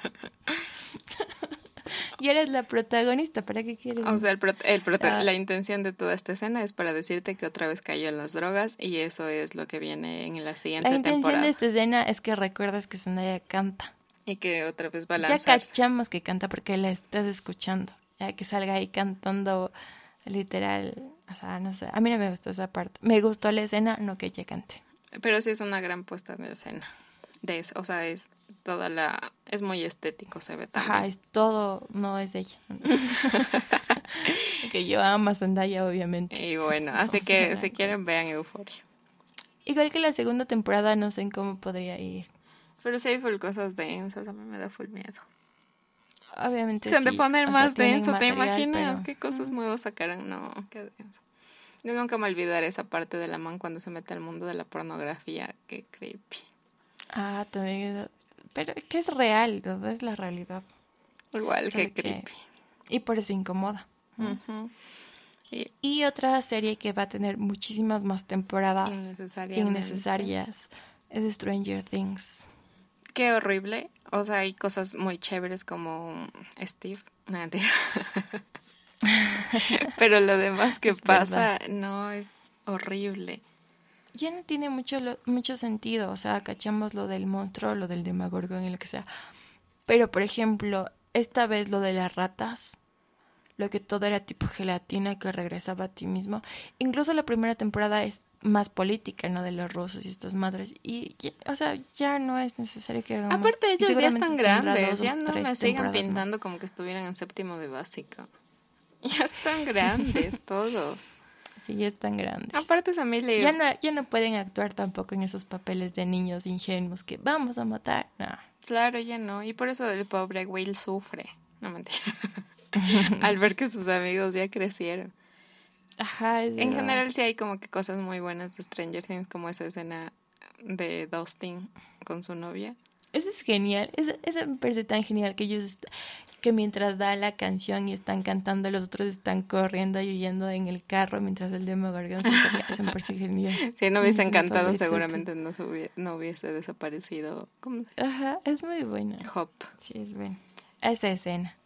[2.20, 4.04] y eres la protagonista, ¿para qué quieres?
[4.06, 5.22] O sea, el, el ah.
[5.22, 8.32] la intención de toda esta escena es para decirte que otra vez cayó en las
[8.32, 11.10] drogas y eso es lo que viene en la siguiente temporada.
[11.10, 13.92] La intención de esta escena es que recuerdas que Zendaya canta.
[14.24, 17.92] Y que otra vez va a Ya cachamos que canta porque la estás escuchando.
[18.20, 19.72] Ya que salga ahí cantando
[20.24, 20.94] literal,
[21.30, 22.98] o sea, no sé, a mí no me gustó esa parte.
[23.00, 24.82] Me gustó la escena, no que ella cante.
[25.22, 26.86] Pero sí es una gran puesta de escena
[27.42, 28.30] de eso, o sea, es
[28.62, 30.92] toda la es muy estético se ve también.
[30.92, 32.58] Ajá, es todo, no es ella.
[34.72, 36.44] que yo amo a Zendaya obviamente.
[36.44, 38.84] Y bueno, así que si quieren vean Euphoria.
[39.64, 42.26] Igual que la segunda temporada no sé en cómo podría ir.
[42.82, 45.20] Pero si hay full cosas densas, a mí me da full miedo.
[46.36, 49.02] Obviamente Se han de poner más denso, ¿te imaginas?
[49.04, 50.28] ¿Qué cosas nuevas sacarán?
[50.28, 51.22] No, qué denso.
[51.82, 54.54] Yo nunca me olvidaré esa parte de la man cuando se mete al mundo de
[54.54, 55.54] la pornografía.
[55.66, 56.38] Qué creepy.
[57.10, 58.08] Ah, también.
[58.54, 59.86] Pero es que es real, ¿no?
[59.88, 60.62] es la realidad.
[61.32, 62.32] Igual que creepy.
[62.88, 63.86] Y por eso incomoda.
[65.50, 70.68] y, otra serie que va a tener muchísimas más temporadas innecesarias
[71.10, 72.46] es Stranger Things.
[73.14, 73.90] Qué horrible.
[74.10, 76.28] O sea, hay cosas muy chéveres como
[76.62, 77.00] Steve.
[79.98, 82.28] Pero lo demás que pasa no es
[82.64, 83.42] horrible
[84.14, 88.64] ya no tiene mucho, mucho sentido, o sea, cachamos lo del monstruo, lo del demagorgon
[88.64, 89.06] y lo que sea.
[89.86, 92.76] Pero, por ejemplo, esta vez lo de las ratas,
[93.56, 96.42] lo que todo era tipo gelatina que regresaba a ti mismo.
[96.78, 99.42] Incluso la primera temporada es más política, ¿no?
[99.42, 100.74] De los rusos y estas madres.
[100.82, 103.38] Y, o sea, ya no es necesario que hagamos...
[103.38, 107.58] Aparte ellos ya están grandes, ya no me sigan pintando como que estuvieran en séptimo
[107.58, 108.26] de básico.
[109.00, 111.12] Ya están grandes todos.
[111.62, 112.54] Sí, ya están grandes.
[112.54, 113.40] Aparte a mí le...
[113.40, 117.58] Ya no, ya no pueden actuar tampoco en esos papeles de niños ingenuos que vamos
[117.58, 118.08] a matar.
[118.18, 118.28] No.
[118.66, 119.42] Claro, ya no.
[119.42, 121.26] Y por eso el pobre Will sufre.
[121.60, 121.98] No mentira.
[123.22, 125.12] Al ver que sus amigos ya crecieron.
[125.96, 129.66] Ajá, En general sí hay como que cosas muy buenas de Stranger Things, como esa
[129.66, 130.12] escena
[130.62, 131.68] de Dustin
[132.04, 132.76] con su novia.
[133.12, 135.78] Eso es genial, eso, me parece tan genial que ellos,
[136.40, 140.68] que mientras da la canción y están cantando, los otros están corriendo y huyendo en
[140.68, 142.20] el carro mientras el Demogorgon
[142.74, 143.54] se parece genial.
[143.74, 147.48] Si no hubiesen cantado, seguramente no, hubiese, no hubiese desaparecido.
[147.60, 149.18] ¿Cómo Ajá, es muy buena.
[149.34, 149.48] Hop.
[149.80, 150.38] Sí, es buena.
[150.80, 151.56] Esa escena.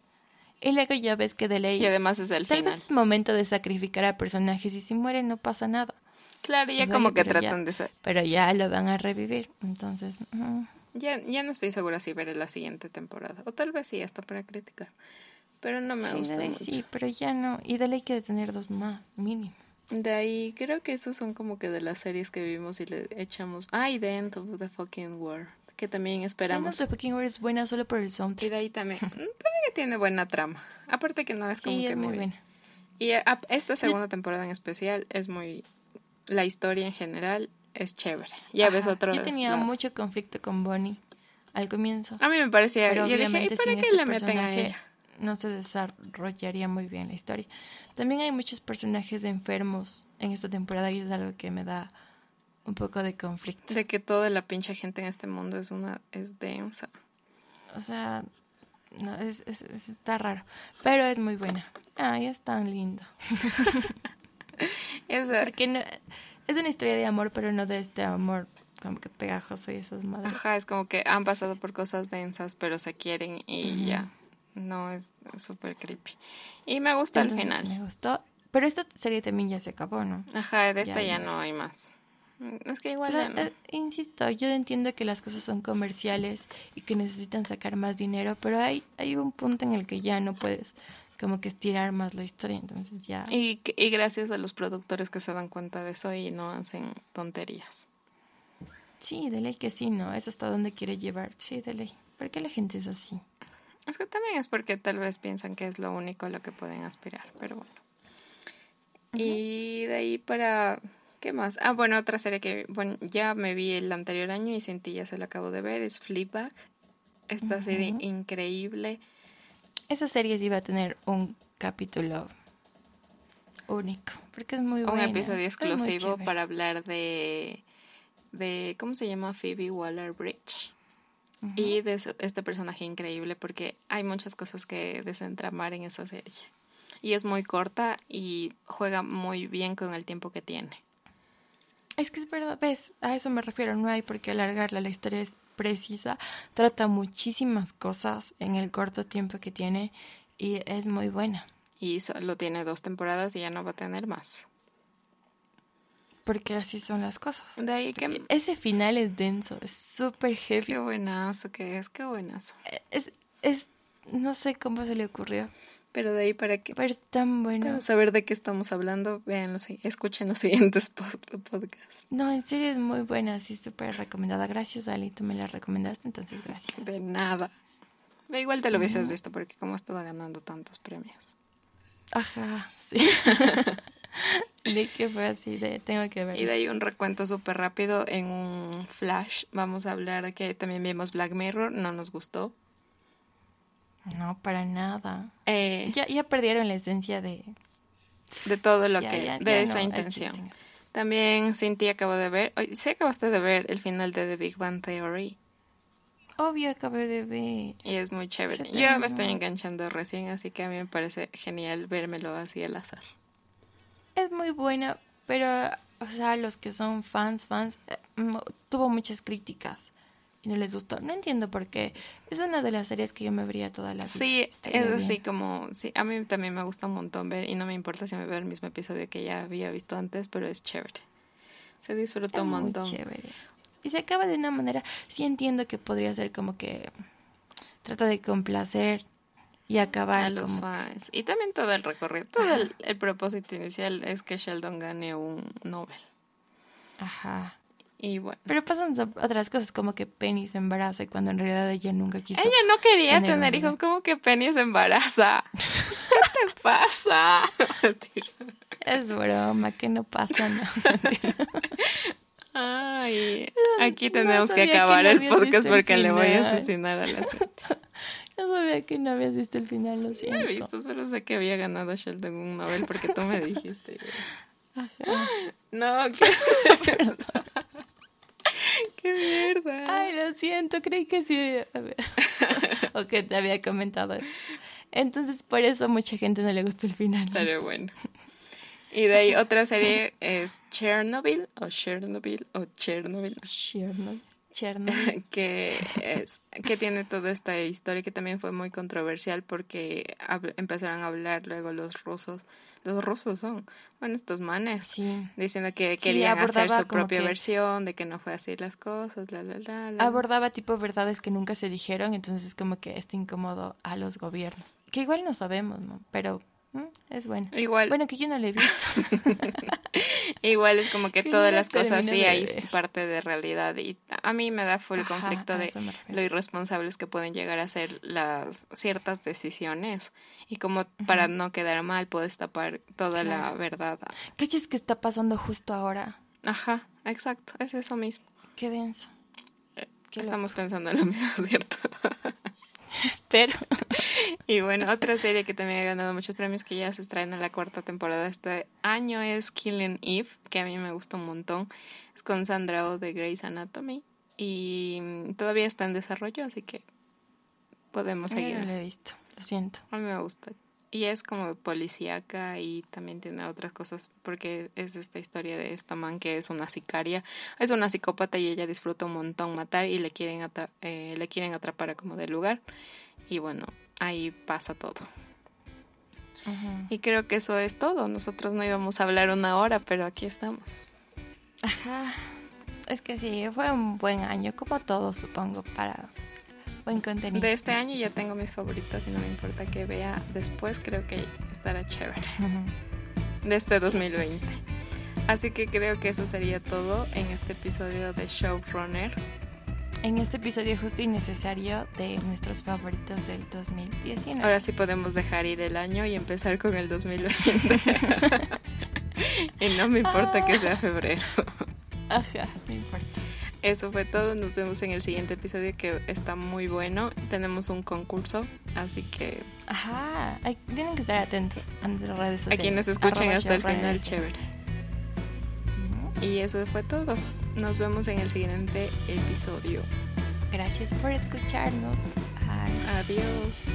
[0.61, 1.81] Y luego ya ves que de ley.
[1.81, 5.27] Y además es el Tal vez es momento de sacrificar a personajes y si mueren
[5.27, 5.93] no pasa nada.
[6.41, 7.73] Claro, ya como que tratan de.
[8.01, 9.49] Pero ya lo van a revivir.
[9.61, 10.19] Entonces.
[10.93, 13.41] Ya, ya no estoy segura si veré la siguiente temporada.
[13.45, 14.89] O tal vez sí, hasta para criticar.
[15.59, 16.59] Pero no me gusta mucho.
[16.59, 17.59] Sí, pero ya no.
[17.63, 19.53] Y de ley que tener dos más, mínimo.
[19.89, 23.07] De ahí, creo que esos son como que de las series que vimos y le
[23.15, 23.67] echamos.
[23.71, 25.49] Ah, y The End of the Fucking War.
[25.75, 26.63] Que también esperamos.
[26.63, 28.41] The End of the Fucking War es buena solo por el sound.
[28.43, 28.99] Y de ahí también.
[29.09, 30.63] Parece que tiene buena trama.
[30.87, 32.33] Aparte que no es como que muy, buena.
[32.99, 33.11] Y
[33.49, 35.63] esta segunda temporada en especial es muy...
[36.27, 38.29] La historia en general es chévere.
[38.51, 39.13] Ya ves otro...
[39.13, 40.97] Yo tenía mucho conflicto con Bonnie
[41.53, 42.17] al comienzo.
[42.19, 42.89] A mí me parecía...
[42.89, 44.77] Pero yo obviamente dije, ¿para qué este le meten a ella?
[45.19, 47.45] No se desarrollaría muy bien la historia.
[47.95, 51.91] También hay muchos personajes enfermos en esta temporada y es algo que me da
[52.65, 53.73] un poco de conflicto.
[53.73, 56.89] De que toda la pinche gente en este mundo es una es densa.
[57.75, 58.23] O sea,
[58.99, 60.43] no, es, es, está raro,
[60.81, 61.65] pero es muy buena.
[61.95, 63.03] Ay, es tan lindo.
[65.07, 65.79] es, Porque no,
[66.47, 68.47] es una historia de amor, pero no de este amor
[68.81, 70.33] como que pegajoso y esas madres.
[70.33, 74.09] Ajá, es como que han pasado por cosas densas, pero se quieren y ya.
[74.55, 76.11] No, es súper creepy.
[76.65, 77.67] Y me gusta al final.
[77.67, 78.21] Me gustó.
[78.51, 80.23] Pero esta serie también ya se acabó, ¿no?
[80.33, 81.91] Ajá, de esta ya, no hay más.
[82.65, 83.41] Es que igual ya no.
[83.41, 88.37] Eh, insisto, yo entiendo que las cosas son comerciales y que necesitan sacar más dinero,
[88.39, 90.75] pero hay, hay un punto en el que ya no puedes
[91.23, 93.23] como que estirar más la historia, entonces ya.
[93.29, 96.91] Y, y gracias a los productores que se dan cuenta de eso y no hacen
[97.13, 97.87] tonterías.
[98.99, 100.13] Sí, de ley que sí, ¿no?
[100.13, 101.31] Es hasta donde quiere llevar.
[101.37, 101.91] Sí, de ley.
[102.17, 103.21] ¿Por qué la gente es así?
[103.85, 106.51] Es que también es porque tal vez piensan que es lo único a lo que
[106.51, 107.71] pueden aspirar, pero bueno.
[109.13, 110.81] Y de ahí para...
[111.21, 111.57] ¿Qué más?
[111.61, 115.05] Ah, bueno, otra serie que bueno, ya me vi el anterior año y sentí ya
[115.05, 116.51] se la acabo de ver, es Fleabag.
[117.29, 118.99] Esta serie increíble
[119.89, 122.27] esa serie iba a tener un capítulo
[123.67, 125.01] único, porque es muy bueno.
[125.01, 127.63] Un episodio exclusivo para hablar de,
[128.31, 129.33] de, ¿cómo se llama?
[129.33, 130.71] Phoebe Waller-Bridge.
[131.57, 136.33] Y de este personaje increíble, porque hay muchas cosas que desentramar en esa serie.
[137.01, 140.81] Y es muy corta y juega muy bien con el tiempo que tiene.
[141.97, 144.87] Es que es verdad, ves, a eso me refiero, no hay por qué alargarla, la
[144.87, 146.17] historia es precisa,
[146.53, 149.91] trata muchísimas cosas en el corto tiempo que tiene
[150.37, 151.45] y es muy buena.
[151.79, 154.47] Y solo tiene dos temporadas y ya no va a tener más.
[156.23, 157.45] Porque así son las cosas.
[157.57, 158.21] De ahí que...
[158.29, 160.65] Ese final es denso, es súper heavy.
[160.65, 162.53] Qué buenazo que es, qué buenazo.
[162.91, 163.67] Es, es,
[164.11, 165.49] no sé cómo se le ocurrió.
[165.93, 166.73] Pero de ahí para que...
[166.75, 167.79] Pero es tan bueno.
[167.79, 172.07] saber de qué estamos hablando, véanlo, escuchen los siguientes podcasts.
[172.09, 174.47] No, en serio es muy buena, sí, súper recomendada.
[174.47, 176.83] Gracias, Ali, tú me la recomendaste, entonces gracias.
[176.83, 177.49] De nada.
[178.29, 181.35] Igual te lo hubieses visto porque como estaba ganando tantos premios.
[182.11, 182.97] Ajá, sí.
[184.63, 186.41] de que fue así, de tengo que ver.
[186.41, 189.45] Y de ahí un recuento súper rápido en un flash.
[189.51, 192.51] Vamos a hablar de que también vimos Black Mirror, no nos gustó.
[194.17, 195.29] No, para nada.
[195.45, 197.43] Eh, ya, ya perdieron la esencia de...
[198.45, 199.37] De todo lo que...
[199.39, 200.33] de esa intención.
[200.91, 202.53] También Cintia acabo de ver...
[202.57, 205.37] Oye, sí acabaste de ver el final de The Big Bang Theory.
[206.37, 207.75] Obvio, acabé de ver.
[207.83, 208.71] Y es muy chévere.
[208.71, 212.75] Yo me estoy enganchando recién, así que a mí me parece genial vérmelo así al
[212.75, 213.01] azar.
[214.15, 215.47] Es muy buena, pero,
[215.99, 217.97] o sea, los que son fans, fans, eh,
[218.69, 219.91] tuvo muchas críticas
[220.43, 220.99] y no les gustó.
[220.99, 221.93] No entiendo por qué.
[222.29, 224.07] Es una de las series que yo me vería toda la vida.
[224.07, 227.65] Sí, es así como, sí, a mí también me gusta un montón ver y no
[227.65, 230.61] me importa si me veo el mismo episodio que ya había visto antes, pero es
[230.61, 231.01] chévere.
[231.85, 232.83] Se disfruta un montón.
[232.83, 233.29] chévere.
[233.83, 236.89] Y se acaba de una manera, sí entiendo que podría ser como que
[237.81, 239.05] trata de complacer
[239.67, 241.09] y acabar a los fans.
[241.11, 245.43] Y también todo el recorrido, todo el, el propósito inicial es que Sheldon gane un
[245.63, 245.99] Nobel.
[246.99, 247.57] Ajá.
[248.05, 248.37] Y bueno.
[248.45, 252.41] Pero pasan otras cosas como que Penny se embaraza cuando en realidad ella nunca quiso.
[252.41, 255.41] Ella no quería tener, hijos, como que Penny se embaraza.
[255.53, 257.43] ¿Qué te pasa?
[258.85, 260.69] es broma, que no pasa nada.
[262.51, 263.47] Ay,
[263.79, 267.63] aquí tenemos que acabar el podcast porque le voy a asesinar a la gente.
[268.37, 270.39] No sabía que no habías visto el final, lo siento.
[270.39, 273.97] No he visto, solo sé que había ganado Sheldon un Nobel porque tú me dijiste.
[275.71, 276.25] No, ¿qué?
[279.03, 279.85] ¡Qué mierda!
[279.89, 281.57] Ay, lo siento, creí que sí.
[282.93, 284.17] o que te había comentado.
[284.93, 287.27] Entonces, por eso mucha gente no le gustó el final.
[287.33, 287.91] Pero bueno.
[288.93, 293.35] Y de ahí otra serie es Chernobyl, o Chernobyl, o Chernobyl.
[293.41, 294.21] Chernobyl.
[295.29, 295.73] que
[296.03, 300.15] es que tiene toda esta historia que también fue muy controversial porque
[300.57, 302.45] empezaron a hablar luego los rusos.
[302.83, 303.65] Los rusos son
[303.99, 304.95] bueno estos manes
[305.37, 309.41] diciendo que querían hacer su propia versión de que no fue así las cosas la,
[309.43, 313.95] la, la, abordaba tipo verdades que nunca se dijeron entonces como que está incómodo a
[313.95, 316.41] los gobiernos que igual no sabemos no pero
[317.09, 317.47] Es bueno.
[317.55, 318.85] Igual, Bueno, que yo no lo he visto.
[320.41, 323.97] igual es como que Que todas no las cosas sí hay parte de realidad y
[324.23, 325.71] a mí me da full Ajá, conflicto de
[326.09, 330.11] lo irresponsables que pueden llegar a ser las ciertas decisiones
[330.47, 333.99] y como para no quedar mal puedes tapar toda la verdad.
[334.37, 336.19] ¿Qué es que está pasando justo ahora?
[336.43, 338.25] Ajá, exacto, es eso mismo.
[338.55, 339.09] Qué denso.
[340.09, 341.77] Qué Estamos pensando en lo mismo, ¿cierto?
[343.05, 343.53] Espero.
[344.45, 347.41] Y bueno, otra serie que también ha ganado muchos premios que ya se estrena en
[347.41, 351.69] la cuarta temporada este año es Killing Eve, que a mí me gusta un montón.
[352.15, 354.03] Es con Sandra Oh de Grey's Anatomy
[354.35, 355.01] y
[355.37, 356.81] todavía está en desarrollo, así que
[357.91, 358.57] podemos seguir.
[358.59, 359.13] no lo he visto.
[359.37, 359.79] Lo siento.
[359.91, 360.51] A mí me gusta.
[360.91, 365.95] Y es como policíaca y también tiene otras cosas porque es esta historia de esta
[365.95, 367.23] man que es una sicaria,
[367.57, 371.27] es una psicópata y ella disfruta un montón matar y le quieren atra- eh, le
[371.27, 372.61] quieren atrapar a como del lugar
[373.27, 373.65] y bueno
[373.99, 375.07] ahí pasa todo.
[376.89, 378.07] Y creo que eso es todo.
[378.07, 380.63] Nosotros no íbamos a hablar una hora, pero aquí estamos.
[381.61, 382.13] Ajá.
[382.87, 386.09] Es que sí, fue un buen año, como todo, supongo, para
[386.83, 387.41] buen contenido.
[387.41, 391.07] De este año ya tengo mis favoritas y no me importa que vea después, creo
[391.07, 391.23] que
[391.53, 392.21] estará chévere.
[393.43, 394.45] De este 2020.
[395.27, 399.13] Así que creo que eso sería todo en este episodio de Showrunner.
[400.03, 404.43] En este episodio justo y necesario de nuestros favoritos del 2019.
[404.43, 407.31] Ahora sí podemos dejar ir el año y empezar con el 2020.
[409.61, 411.21] y no me importa que sea febrero.
[412.09, 413.05] Ajá, no importa.
[413.61, 414.35] Eso fue todo.
[414.35, 417.11] Nos vemos en el siguiente episodio que está muy bueno.
[417.29, 418.45] Tenemos un concurso,
[418.75, 422.59] así que Ajá, hay- tienen que estar atentos a nuestras redes a sociales.
[422.59, 424.33] quienes escuchen hasta el final, chévere.
[426.21, 427.15] Y eso fue todo.
[427.55, 429.81] Nos vemos en el siguiente episodio.
[430.51, 432.07] Gracias por escucharnos.
[432.45, 432.87] Bye.
[432.87, 433.71] Adiós.